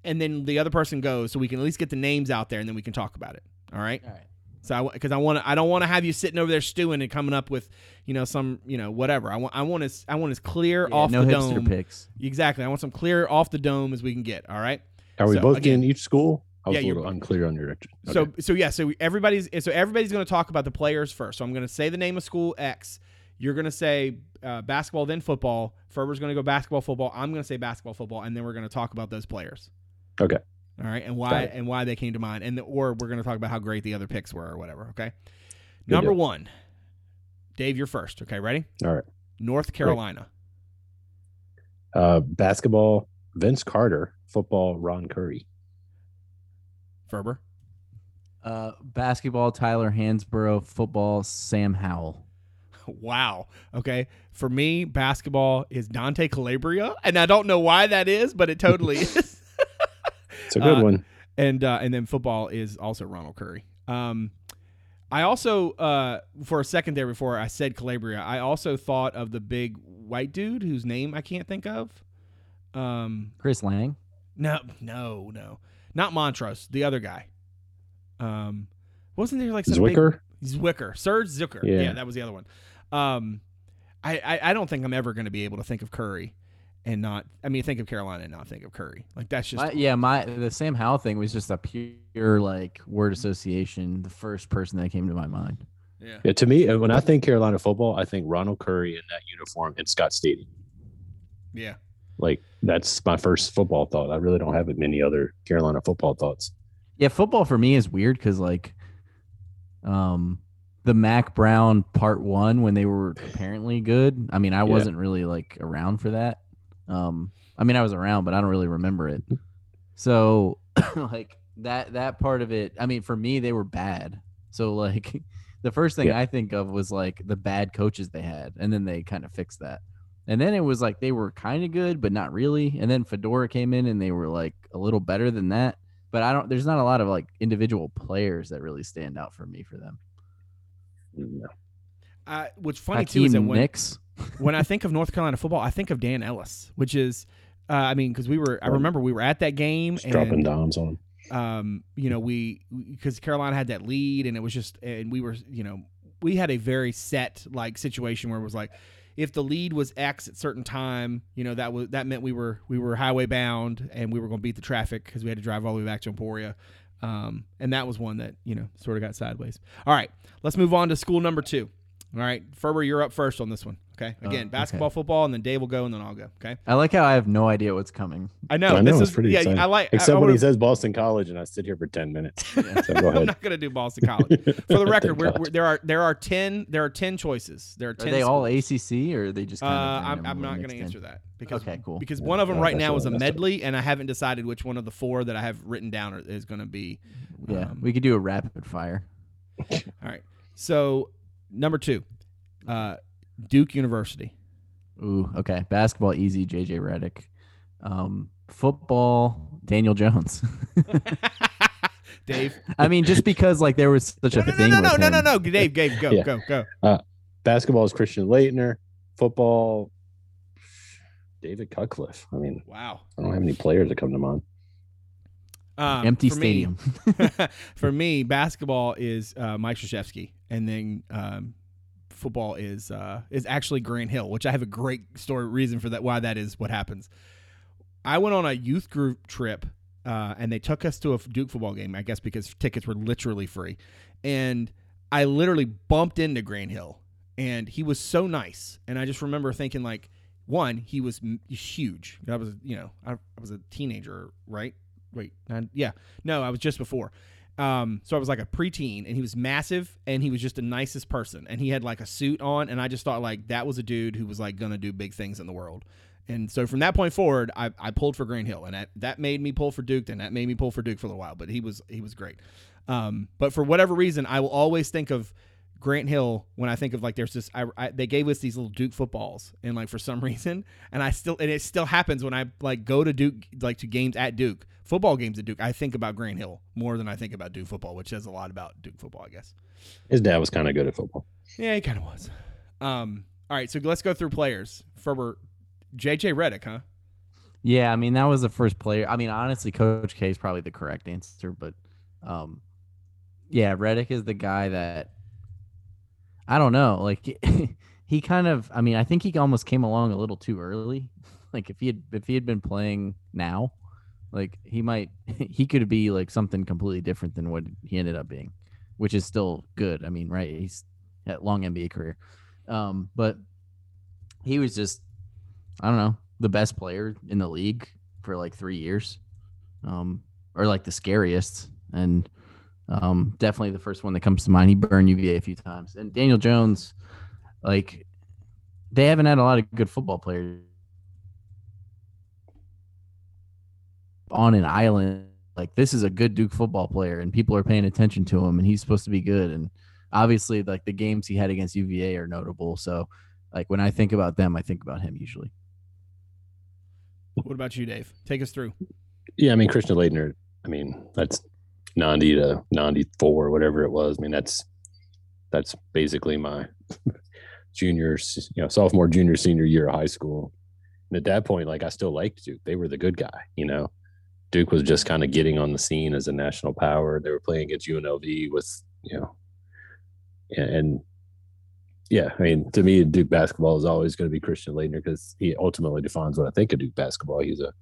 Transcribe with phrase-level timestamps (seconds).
[0.02, 2.48] And then the other person goes, so we can at least get the names out
[2.48, 3.44] there, and then we can talk about it.
[3.72, 4.02] All right.
[4.04, 4.26] All right.
[4.62, 6.60] So I because I want to I don't want to have you sitting over there
[6.60, 7.68] stewing and coming up with
[8.04, 10.86] you know some you know whatever I want I want as I want as clear
[10.88, 12.08] Yeah, off no the dome picks.
[12.20, 14.82] exactly I want some clear off the dome as we can get all right
[15.20, 16.44] Are we So, both again- in each school?
[16.64, 17.70] I was Yeah, a little unclear on your.
[17.70, 17.86] Okay.
[18.12, 21.44] so so yeah so everybody's so everybody's going to talk about the players first so
[21.44, 23.00] I'm going to say the name of school X
[23.38, 27.30] you're going to say uh, basketball then football Ferber's going to go basketball football I'm
[27.32, 29.70] going to say basketball football and then we're going to talk about those players
[30.20, 30.36] Okay.
[30.78, 33.16] all right and why and why they came to mind and the, or we're going
[33.18, 35.12] to talk about how great the other picks were or whatever okay
[35.88, 36.18] Good number deal.
[36.18, 36.46] one
[37.56, 39.04] Dave you're first okay ready All right.
[39.38, 40.26] North Carolina
[41.94, 44.14] Uh, basketball, Vince Carter.
[44.26, 45.46] Football, Ron Curry.
[47.08, 47.40] Ferber
[48.42, 50.66] Uh, basketball, Tyler Hansbrough.
[50.66, 52.24] Football, Sam Howell.
[52.86, 53.46] Wow.
[53.72, 54.08] Okay.
[54.32, 58.58] For me, basketball is Dante Calabria, and I don't know why that is, but it
[58.58, 59.40] totally is.
[60.46, 61.04] It's a good Uh, one.
[61.36, 63.64] and uh, and then football is also Ronald Curry.
[63.86, 64.32] Um,
[65.12, 69.30] I also uh, for a second there before I said Calabria, I also thought of
[69.30, 71.90] the big white dude whose name I can't think of.
[72.74, 73.96] Um, Kris Lang.
[74.36, 75.58] no, no, no,
[75.94, 77.26] not Montross, the other guy.
[78.18, 78.68] Um,
[79.16, 80.20] wasn't there like some big- Zwikker.
[80.44, 81.62] Zwikker, Serge Zwikker.
[81.62, 81.82] Yeah.
[81.82, 81.92] Yeah.
[81.94, 82.46] that was the other one.
[82.92, 83.40] Um,
[84.02, 86.34] I, I, I don't think I'm ever going to be able to think of Curry
[86.86, 87.26] and not.
[87.44, 89.04] I mean, think of Carolina and not think of Curry.
[89.14, 92.80] Like that's just My, yeah, my the Sam Howell thing was just a pure like
[92.86, 94.02] word association.
[94.02, 95.66] The first person that came to my mind.
[96.00, 96.18] yeah.
[96.24, 99.20] Yeah, to me, uh, when I think Carolina football, I think Ronald Curry in that
[99.30, 100.48] uniform in Scott Stadium.
[101.52, 101.74] Yeah.
[102.20, 104.10] Like that's my first football thought.
[104.10, 106.52] I really don't have many other Carolina football thoughts.
[106.96, 108.74] Yeah, football for me is weird because like,
[109.84, 110.38] um,
[110.84, 114.28] the Mack Brown part one when they were apparently good.
[114.32, 114.64] I mean, I Yeah.
[114.64, 116.38] wasn't really like around for that.
[116.88, 119.22] Um, I mean, I was around, but I don't really remember it.
[119.94, 120.58] So
[120.96, 122.72] like that that part of it.
[122.78, 124.18] I mean, for me, they were bad.
[124.50, 125.22] So like,
[125.62, 126.18] the first thing Yeah.
[126.18, 129.32] I think of was like the bad coaches they had, and then they kind of
[129.32, 129.80] fixed that.
[130.30, 132.78] And then it was like they were kind of good, but not really.
[132.80, 135.76] And then Fedora came in, and they were like a little better than that
[136.10, 136.48] but I don't.
[136.48, 139.76] There's not a lot of like individual players that really stand out for me for
[139.76, 139.98] them.
[141.14, 141.46] No.
[142.26, 143.98] Uh, what's funny too is that when, Nicks.
[144.38, 147.26] when I think of North Carolina football, I think of Dan Ellis, which is,
[147.68, 150.34] uh, I mean, because we were, I remember we were at that game Just dropping
[150.34, 150.98] and dimes on
[151.30, 151.36] him.
[151.36, 155.20] um, you know, we because Carolina had that lead, and it was just, and we
[155.20, 155.82] were, you know,
[156.22, 158.70] we had a very set like situation where it was like,
[159.20, 162.32] if the lead was X at certain time, you know, that was that meant we
[162.32, 165.28] were we were highway bound, and we were going to beat the traffic because we
[165.28, 166.56] had to drive all the way back to Emporia,
[167.02, 169.60] um, and that was one that you know sort of got sideways.
[169.86, 170.10] All right,
[170.42, 171.68] let's move on to school number two.
[172.14, 173.76] All right, Ferber, you're up first on this one.
[174.00, 174.48] Okay, Oh, again, okay.
[174.48, 176.28] basketball, football, and then Dave will go, and then I'll go.
[176.42, 178.30] Okay, I like how I have no idea what's coming.
[178.48, 179.40] I know, I know, this it's is pretty yeah.
[179.40, 179.58] exciting.
[179.58, 182.12] I like Except I when he says Boston College, and I sit here for ten
[182.12, 182.44] minutes.
[182.54, 184.42] So go I'm not going to do Boston College.
[184.68, 187.74] For the record, we're, we're, there are there are ten there are ten choices.
[187.78, 188.10] There are Are ten.
[188.10, 188.46] they all.
[188.46, 189.62] ACC or are they just?
[189.62, 191.98] Uh, Kind of I'm, I'm not going to answer that because Okay, cool.
[191.98, 193.34] because Yeah, one of them no, right now is a messed up.
[193.34, 196.14] medley, and I haven't decided which one of the four that I have written down
[196.26, 197.00] is going to be.
[197.46, 199.04] Yeah, um, we could do a rapid fire.
[199.70, 200.22] All right.
[200.54, 201.10] So
[201.50, 202.02] number two,
[202.68, 202.96] uh,
[203.48, 204.34] Duke University.
[205.02, 205.64] Ooh, okay.
[205.70, 206.46] Basketball, easy.
[206.46, 207.24] JJ Redick.
[207.82, 210.42] Um, football, Daniel Jones.
[212.26, 212.54] Dave.
[212.78, 214.70] I mean, just because like there was such No, a no, no, thing.
[214.70, 215.24] no, no, with no, no, him.
[215.24, 215.38] no.
[215.38, 216.22] Dave, Dave, go, Yeah.
[216.22, 216.38] go,
[216.82, 216.98] go.
[217.42, 218.76] Basketball is Christian Laettner.
[219.16, 219.90] Football,
[221.42, 222.26] David Cutcliffe.
[222.32, 223.00] I mean, Wow.
[223.18, 224.42] I don't have any players that come to mind.
[225.78, 226.76] Um, Empty for me- stadium.
[227.76, 231.54] for me, basketball is uh, Mike Krzyzewski, and then um,
[232.20, 235.88] football is uh, is actually Grant Hill, which I have a great story reason for
[235.90, 236.02] that.
[236.02, 237.08] Why that is what happens.
[238.04, 239.66] I went on a youth group trip,
[240.06, 241.94] uh, and they took us to a Duke football game.
[241.94, 243.76] I guess because tickets were literally free,
[244.22, 244.70] and
[245.10, 246.98] I literally bumped into Grant Hill,
[247.36, 248.78] and he was so nice.
[248.86, 250.10] And I just remember thinking like,
[250.46, 252.20] one, he was huge.
[252.28, 254.74] I was you know I, I was a teenager, right?
[255.12, 255.92] Wait, nine, yeah,
[256.24, 257.10] no, I was just before.
[257.60, 260.56] Um, so I was like a preteen, and he was massive, and he was just
[260.56, 263.48] the nicest person, and he had like a suit on, and I just thought like
[263.48, 265.84] that was a dude who was like gonna do big things in the world.
[266.26, 269.18] And so from that point forward, I, I pulled for Green Hill, and that, that
[269.18, 271.20] made me pull for Duke, and that made me pull for Duke for a little
[271.20, 271.34] while.
[271.34, 272.36] But he was he was great.
[272.88, 275.30] Um, but for whatever reason, I will always think of
[275.80, 277.50] Grant Hill when I think of like there's this.
[277.52, 281.02] I, I, they gave us these little Duke footballs, and like for some reason, and
[281.02, 284.16] I still and it still happens when I like go to Duke like to games
[284.16, 285.60] at Duke football games at Duke.
[285.60, 288.30] I think about Grant Hill more than I think about Duke football, which says a
[288.30, 289.54] lot about Duke football, I guess.
[290.10, 291.24] His dad was kind of good at football.
[291.56, 292.28] Yeah, he kind of was.
[292.80, 294.82] Um, all right, so let's go through players.
[294.96, 295.38] Ferber,
[295.96, 296.80] JJ Redick, huh?
[297.62, 299.08] Yeah, I mean that was the first player.
[299.08, 301.74] I mean, honestly, Coach K is probably the correct answer, but
[302.26, 302.60] um,
[303.48, 305.10] yeah, Redick is the guy that
[306.48, 306.98] I don't know.
[307.00, 307.38] Like
[308.06, 308.68] he kind of.
[308.74, 311.08] I mean, I think he almost came along a little too early.
[311.52, 313.72] Like if he had if he had been playing now,
[314.32, 318.28] like he might he could be like something completely different than what he ended up
[318.28, 318.52] being,
[318.96, 320.04] which is still good.
[320.04, 320.50] I mean, right?
[320.50, 320.84] He's
[321.26, 322.16] had long NBA career,
[322.68, 323.36] um, but
[324.42, 325.02] he was just
[325.80, 327.88] I don't know, the best player in the league
[328.22, 329.18] for like three years,
[329.86, 330.22] um,
[330.54, 332.28] or like the scariest, and
[332.88, 334.68] um, definitely the first one that comes to mind.
[334.68, 336.94] He burned UVA a few times, and Daniel Jones,
[337.62, 338.06] like
[338.92, 340.60] they haven't had a lot of good football players
[344.30, 345.26] on an island.
[345.56, 348.58] Like this is a good Duke football player, and people are paying attention to him,
[348.58, 349.50] and he's supposed to be good.
[349.50, 349.70] And
[350.12, 352.76] obviously, like the games he had against UVA are notable.
[352.76, 353.08] So,
[353.52, 355.52] like when I think about them, I think about him usually.
[357.34, 358.12] What about you, Dave?
[358.26, 358.72] Take us through.
[359.36, 360.34] Yeah, I mean Christian Laettner.
[360.64, 361.40] I mean that's
[361.96, 364.16] ninety to ninety four, whatever it was.
[364.18, 364.64] I mean that's
[365.50, 366.66] that's basically my
[367.74, 368.18] junior,
[368.54, 370.52] you know, sophomore, junior, senior year of high school.
[371.10, 372.60] And at that point, like I still liked Duke.
[372.64, 373.90] They were the good guy, you know.
[374.50, 377.20] Duke was just kind of getting on the scene as a national power.
[377.20, 379.34] They were playing against UNLV with, you know,
[380.50, 381.00] and, and
[382.10, 385.36] yeah, I mean, to me, Duke basketball is always going to be Christian Laettner because
[385.38, 387.40] he ultimately defines what I think of Duke basketball.
[387.40, 387.72] He's a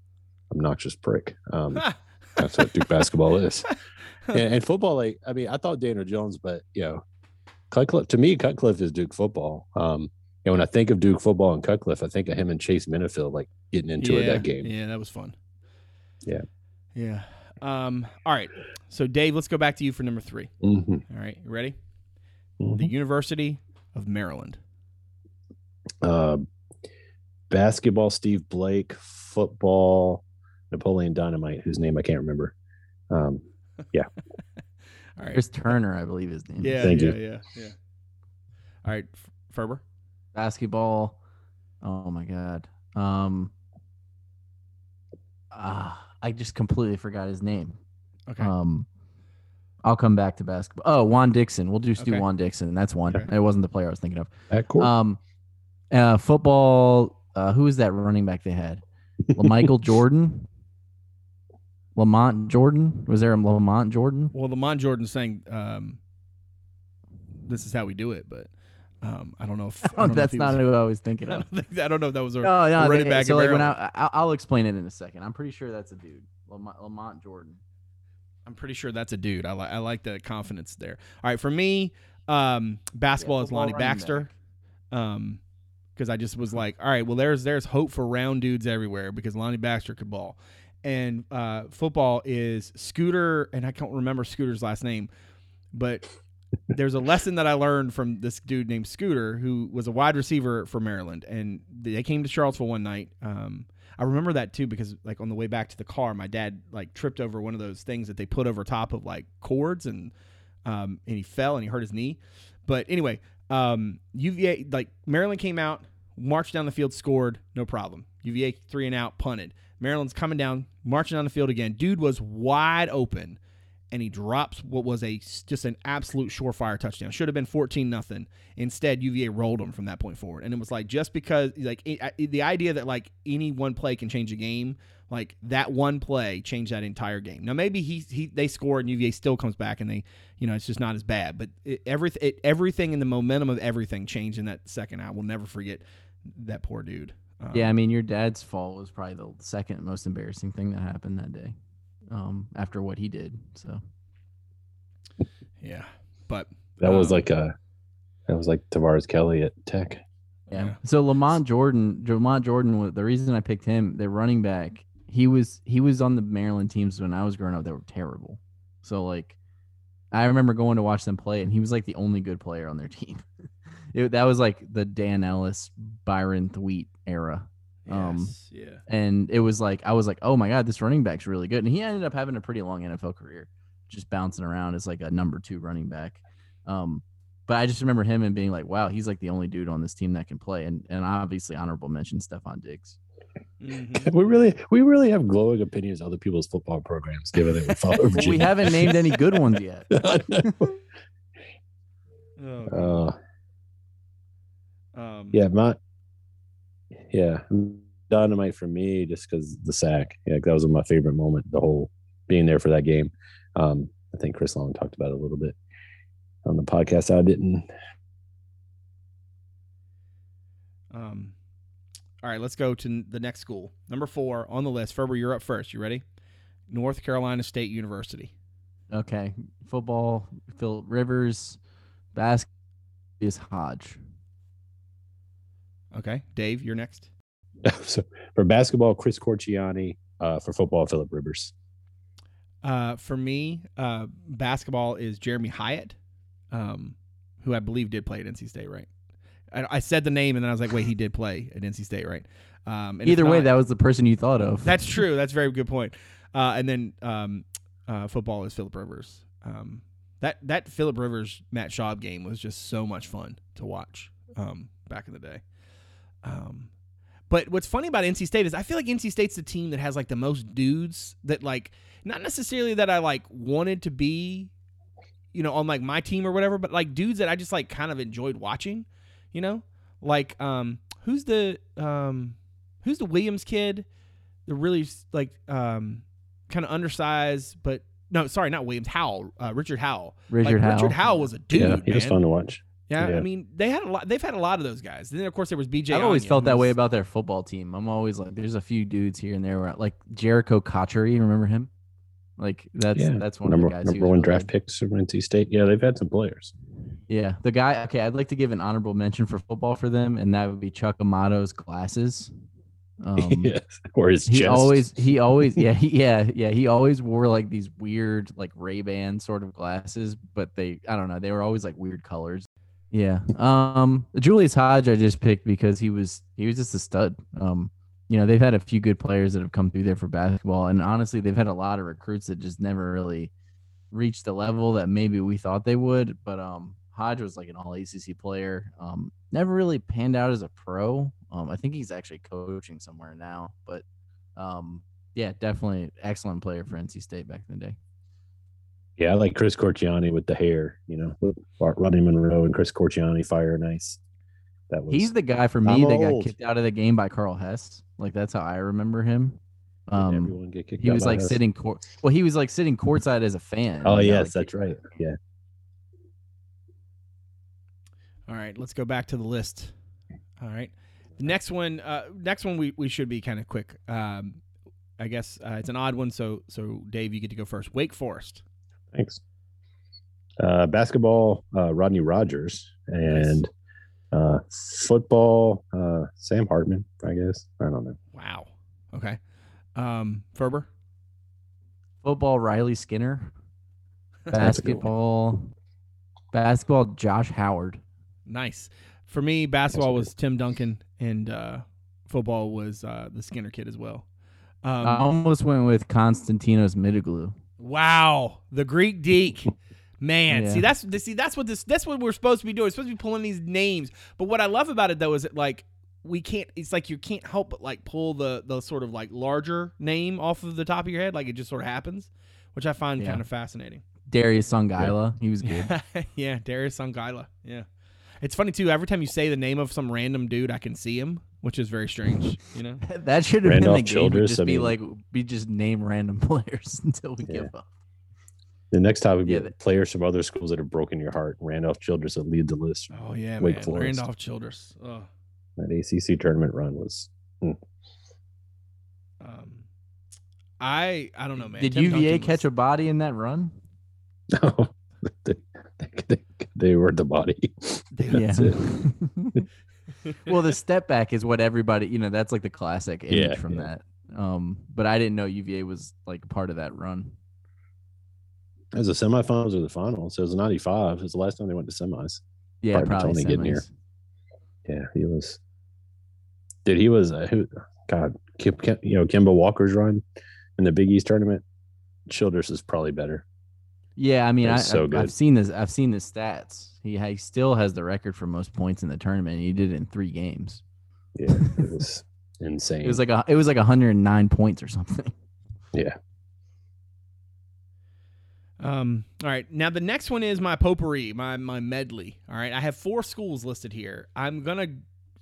[0.53, 1.37] obnoxious prick.
[1.53, 1.81] Um,
[2.37, 3.65] that's what Duke basketball is.
[4.29, 7.03] And, and football, like I mean, I thought Daniel Jones, but you know,
[7.71, 9.69] Cutcliffe to me, Cutcliffe is Duke football.
[9.75, 10.11] Um,
[10.45, 12.85] and when I think of Duke football and Cutcliffe, I think of him and Chase
[12.85, 14.67] Minnifield like getting into yeah, it that game.
[14.67, 15.35] Yeah, that was fun.
[16.27, 16.43] Yeah.
[16.99, 17.23] Yeah.
[17.63, 18.51] Um, all right.
[18.89, 20.49] So Dave, let's go back to you for number three.
[20.63, 21.39] Mhm, All right.
[21.45, 21.75] You ready?
[22.61, 22.77] mhm.
[22.79, 23.59] The University
[23.95, 24.59] of Maryland.
[26.03, 26.39] Uh,
[27.51, 30.25] basketball, Steve Blake, football,
[30.73, 32.55] Napoleon Dynamite, whose name I can't remember.
[33.11, 33.41] Um,
[33.93, 34.05] yeah.
[35.19, 35.33] All right.
[35.35, 36.59] Chris Turner, I believe his name.
[36.59, 36.65] is.
[36.65, 37.23] Yeah, Thank yeah, you.
[37.23, 37.69] yeah, yeah.
[38.85, 39.83] All right, F- Ferber.
[40.35, 41.21] Basketball.
[41.83, 42.67] Oh my god.
[42.97, 43.51] Um.
[45.53, 47.75] Ah, I just completely forgot his name.
[48.29, 48.43] Okay.
[48.43, 48.87] Um,
[49.85, 50.83] I'll come back to basketball.
[50.87, 51.71] Oh, Juan Dixon.
[51.71, 52.11] We'll just Okay.
[52.13, 52.75] do Juan Dixon.
[52.75, 53.17] That's one.
[53.17, 53.37] Okay.
[53.37, 54.27] It wasn't the player I was thinking of.
[54.51, 54.85] at court.
[54.85, 55.19] Um,
[55.93, 57.17] uh, football.
[57.35, 58.83] Uh, who was that running back they had?
[59.37, 60.47] Michael Jordan.
[61.97, 63.05] Lamont Jordan.
[63.07, 64.31] Was there a Lamont Jordan?
[64.33, 65.99] well, Lamont Jordan saying um,
[67.49, 68.47] this is how we do it, but
[69.03, 70.83] um, I don't know if I don't know if That's he not was- who I
[70.83, 71.51] was thinking I of.
[71.51, 73.27] don't, think, I don't know if that was a, No, no, running they- back.
[73.27, 75.23] So like when I, I, I'll explain it in a second.
[75.23, 77.57] I'm pretty sure that's a dude, Lamont, Lamont Jordan.
[78.47, 79.45] I'm pretty sure that's a dude.
[79.47, 80.97] I like I like the confidence there.
[81.23, 81.93] All right, for me,
[82.29, 84.31] um, basketball Yeah, is Lonnie Baxter.
[84.91, 85.41] Um,
[85.95, 89.11] because I just was like, all right, well, there's there's hope for round dudes everywhere
[89.13, 90.39] because Lonnie Baxter could ball,
[90.85, 95.11] and uh, football is Scooter, and I can't remember Scooter's last name,
[95.75, 96.09] but
[96.69, 100.17] there's a lesson that I learned from this dude named Scooter who was a wide
[100.17, 103.11] receiver for Maryland, and they came to Charlottesville one night.
[103.23, 103.67] Um,
[103.99, 106.63] I remember that too because like on the way back to the car, my dad
[106.71, 109.87] like tripped over one of those things that they put over top of like cords,
[109.87, 110.13] and
[110.65, 112.19] um, and he fell and he hurt his knee.
[112.67, 115.83] But anyway, um, UVA like Maryland came out,
[116.17, 118.07] marched down the field, scored, no problem.
[118.23, 119.55] UVA three and out, punted.
[119.81, 121.73] Maryland's coming down, marching down the field again.
[121.73, 123.39] Dude was wide open,
[123.91, 127.11] and he drops what was a just an absolute surefire touchdown.
[127.11, 128.27] Should have been fourteen nothing.
[128.57, 131.81] Instead, UVA rolled them from that point forward, and it was like just because like
[131.85, 134.77] it, I- the idea that like any one play can change a game.
[135.11, 137.43] Like that one play changed that entire game.
[137.43, 140.05] Now maybe he he they score and UVA still comes back and they
[140.37, 141.39] you know it's just not as bad.
[141.39, 145.01] But it, everything it, everything in the momentum of everything changed in that second.
[145.01, 145.81] I will never forget
[146.45, 147.15] that poor dude.
[147.41, 150.81] Um, Yeah, I mean, your dad's fall was probably the second most embarrassing thing that
[150.83, 151.55] happened that day,
[152.11, 153.39] um, after what he did.
[153.55, 153.81] So
[155.63, 155.85] yeah.
[156.29, 156.47] But
[156.79, 157.57] that was um, like a
[158.27, 159.99] that was like Tavares Kelly at Tech.
[160.51, 160.65] yeah.
[160.67, 160.75] Yeah.
[160.85, 163.97] So Lamont Jordan, Lamont Jordan, was the reason I picked him.
[163.97, 167.55] The running back, he was he was on the Maryland teams when I was growing
[167.55, 167.65] up.
[167.65, 168.39] They were terrible.
[168.83, 169.37] So like,
[170.13, 172.69] I remember going to watch them play, and he was like the only good player
[172.69, 173.23] on their team.
[173.95, 175.71] it, that was like the Dan Ellis,
[176.05, 177.49] Byron Thweatt era.
[177.91, 178.79] Um, yes, yeah.
[178.89, 181.65] and it was like I was like, oh my god, this running back's really good,
[181.65, 183.49] and he ended up having a pretty long NFL career,
[183.89, 186.21] just bouncing around as like a number two running back.
[186.67, 187.03] Um,
[187.47, 189.81] but I just remember him and being like, wow, he's like the only dude on
[189.81, 192.99] this team that can play, and and obviously honorable mention Stefon Diggs.
[193.63, 194.13] Mhm.
[194.13, 197.75] We really we really have glowing opinions of other people's football programs, given that we
[197.97, 199.87] follow we haven't named any good ones yet.
[202.41, 203.11] Oh,
[204.97, 205.75] uh, um, yeah, my
[207.11, 207.41] yeah,
[208.11, 210.19] dynamite for me just because the sack.
[210.27, 211.51] Yeah, that was my favorite moment.
[211.51, 211.91] The whole
[212.27, 213.11] being there for that game.
[213.57, 215.55] Um, I think Chris Long talked about it a little bit
[216.47, 217.17] on the podcast.
[217.17, 217.69] I didn't.
[220.93, 221.33] Um,
[222.23, 223.73] all right, let's go to the next school.
[223.89, 224.95] Number four on the list.
[224.95, 225.73] Ferber, you're up first.
[225.73, 226.03] You ready?
[226.71, 228.33] North Carolina State University.
[228.93, 229.35] Okay,
[229.69, 230.27] football,
[230.59, 231.59] Phil Rivers,
[232.15, 232.55] basketball
[233.21, 233.99] is Hodge.
[235.99, 237.11] Okay, Dave, you're next.
[237.83, 239.97] so for basketball, Chris Corchiani.
[240.21, 241.53] Uh, for football, Philip Rivers.
[242.65, 245.95] Uh, for me, uh, basketball is Jeremy Hyatt,
[246.51, 246.97] um,
[247.45, 248.89] who I believe did play at NC State, right?
[249.53, 251.63] I, I said the name and then I was like, wait, he did play at
[251.63, 252.27] NC State, right?
[252.67, 254.65] Um, and if Either way, not- that was the person you thought of.
[254.65, 255.15] That's true.
[255.15, 255.95] That's a very good point.
[256.35, 257.45] Uh, and then um,
[257.87, 259.21] uh, football is Philip Rivers.
[259.45, 259.83] Um,
[260.21, 264.69] that that Philip Rivers Matt Schaub game was just so much fun to watch um,
[264.89, 265.43] back in the day.
[266.25, 266.71] Um,
[267.29, 269.81] but what's funny about NC State is I feel like NC State's the team that
[269.81, 271.71] has like the most dudes that like
[272.05, 274.49] not necessarily that I like wanted to be,
[275.33, 277.69] you know, on like my team or whatever, but like dudes that I just like
[277.69, 278.87] kind of enjoyed watching,
[279.33, 279.63] you know,
[280.01, 282.35] like um, who's the um,
[282.83, 283.85] who's the Williams kid?
[284.47, 286.03] The really like um,
[286.49, 288.89] kind of undersized, but no, sorry, not Williams.
[288.89, 290.17] Howell, uh, Richard Howell.
[290.31, 290.75] Richard like, Howell.
[290.75, 291.61] Richard Howell was a dude.
[291.61, 292.09] yeah, he was man.
[292.09, 292.63] fun to watch.
[292.91, 294.09] Yeah, I mean, they had a lot.
[294.09, 295.11] They've had a lot of those guys.
[295.11, 295.95] And Then of course there was BJ.
[295.95, 297.75] I've always Onion, felt that way about their football team.
[297.75, 301.47] I'm always like, there's a few dudes here and there where, like Jerricho Cotchery, remember
[301.47, 301.69] him?
[302.39, 303.87] Like that's yeah, that's one number of the guys.
[303.89, 304.53] he number one really draft good.
[304.53, 305.49] picks from NC State.
[305.51, 306.55] Yeah, they've had some players.
[307.09, 307.83] Yeah, the guy.
[307.85, 310.61] Okay, I'd like to give an honorable mention for football for them, and that would
[310.61, 312.31] be Chuck Amato's glasses.
[313.05, 313.63] Um, yes,
[313.95, 314.49] or his he chest.
[314.49, 318.83] always he always yeah he, yeah yeah he always wore like these weird like Ray
[318.83, 322.47] Ban sort of glasses, but they I don't know they were always like weird colors.
[322.91, 323.21] Yeah.
[323.37, 327.15] Um Julius Hodge I just picked because he was he was just a stud.
[327.41, 327.71] Um
[328.09, 330.69] you know they've had a few good players that have come through there for basketball,
[330.69, 333.31] and honestly they've had a lot of recruits that just never really
[333.91, 336.17] reached the level that maybe we thought they would.
[336.25, 338.73] But um Hodge was like an all ACC player.
[338.81, 341.13] Um never really panned out as a pro.
[341.31, 343.83] Um I think he's actually coaching somewhere now, but
[344.39, 344.83] um,
[345.15, 347.75] yeah, definitely excellent player for NC State back in the day.
[348.99, 350.81] Yeah, I like Chris Corchiani with the hair.
[350.89, 354.01] You know, with Rodney Monroe and Chris Corchiani fire nice.
[354.71, 356.97] That was He's the guy for me I'm that got kicked out of the game
[356.97, 357.83] by Karl Hess.
[357.97, 359.39] Like that's how I remember him.
[359.91, 361.29] Um, everyone get kicked he out was by like us?
[361.29, 361.87] sitting court.
[362.03, 363.83] Well, he was like sitting courtside as a fan.
[363.87, 364.77] Oh and got, yes, like, that's right.
[364.99, 365.15] Yeah,
[368.29, 369.73] All right, let's go back to the list.
[370.43, 370.71] All right,
[371.19, 373.77] the next one, uh, next one we, we should be kind of quick.
[373.89, 374.35] Um,
[375.01, 377.73] I guess uh, it's an odd one, so so Dave, you get to go first.
[377.75, 378.43] Wake Forest.
[378.95, 379.21] Thanks.
[380.43, 383.49] Uh, basketball, uh, Rodney Rogers, and
[384.13, 384.39] uh,
[384.87, 386.85] football, uh, Sam Hartman.
[387.05, 387.97] I guess I don't know.
[388.13, 388.47] Wow.
[388.95, 389.19] Okay.
[389.77, 390.69] Um, Ferber.
[392.05, 393.33] Football, Riley Skinner.
[394.25, 394.83] That's a good one.
[394.83, 395.43] Basketball,
[396.33, 397.81] basketball, Josh Howard.
[398.27, 398.69] Nice.
[399.07, 401.59] For me, basketball was Tim Duncan, and uh,
[402.07, 404.07] football was uh, the Skinner kid as well.
[404.63, 407.33] Um, I almost went with Constantinos Midoglou.
[407.59, 409.47] Wow, the Greek Deke.
[410.01, 410.53] Man, Yeah.
[410.53, 412.67] see that's see that's what this that's what we're supposed to be doing.
[412.67, 413.91] We're supposed to be pulling these names.
[414.17, 415.65] But what I love about it though is that like
[416.05, 419.09] we can't it's like you can't help but like pull the the sort of like
[419.11, 422.11] larger name off of the top of your head like it just sort of happens,
[422.53, 423.09] which I find Yeah.
[423.09, 423.83] kind of fascinating.
[424.09, 425.21] Darius Songaila.
[425.21, 425.83] He was good.
[426.15, 427.27] yeah, Darius Sangila.
[427.45, 427.65] Yeah.
[428.23, 428.71] It's funny too.
[428.71, 431.59] Every time you say the name of some random dude, I can see him, which
[431.59, 432.39] is very strange.
[432.55, 432.79] You know.
[433.05, 433.85] that should have been the Randolph game.
[433.87, 434.81] Childress, Just I be mean- like,
[435.13, 437.43] be just name random players until we Yeah.
[437.43, 437.67] give up.
[438.71, 441.11] The next topic would be Yeah, the- players from other schools that have broken your
[441.13, 441.39] heart.
[441.41, 442.91] Randolph Childress would lead the list.
[443.01, 443.65] Oh yeah, Wake man.
[443.65, 443.85] Forest.
[443.99, 444.75] Randolph Childress.
[444.83, 445.05] Oh.
[445.57, 447.09] That ACC tournament run was.
[449.21, 449.53] Um,
[450.61, 451.63] I I don't know, man.
[451.63, 453.51] Did Tim UVA Duncan catch was- a body in that run?
[454.43, 454.69] No,
[455.25, 455.35] they,
[456.09, 456.19] they,
[456.55, 457.55] they were the body.
[457.93, 458.55] That's it.
[460.27, 463.35] Well, the step back is what everybody, you know, that's like the classic image Yeah,
[463.37, 463.77] from yeah.
[464.15, 464.19] that.
[464.21, 467.13] Um, but I didn't know UVA was like part of that run.
[468.75, 470.19] It was the semifinals or the finals.
[470.19, 470.99] It was '95.
[470.99, 472.21] It was the last time they went to semis.
[472.63, 473.57] Yeah, Hard probably Tony getting here.
[473.57, 473.71] semis.
[474.69, 475.39] Yeah, he was.
[476.65, 477.13] Dude, he was.
[477.13, 477.49] Uh, who?
[477.89, 480.03] God, Kim, Kim, you know, Kemba Walker's run
[480.59, 481.43] in the Big East tournament.
[482.11, 483.25] Childress is probably better.
[484.01, 484.95] Yeah, I mean, I, was so I've.
[484.95, 485.51] I've seen this.
[485.51, 486.69] I've seen the stats.
[486.85, 489.41] He, he still has the record for most points in the tournament.
[489.41, 490.63] He did it in three games.
[491.19, 492.05] Yeah, it was
[492.41, 492.83] insane.
[492.83, 495.13] It was like a, it was like 109 points or something.
[495.73, 495.97] yeah,
[498.61, 499.05] Um.
[499.25, 499.51] All right.
[499.51, 502.19] Now the next one is my potpourri, my my medley.
[502.31, 502.53] All right.
[502.53, 504.07] I have four schools listed here.
[504.15, 504.69] I'm gonna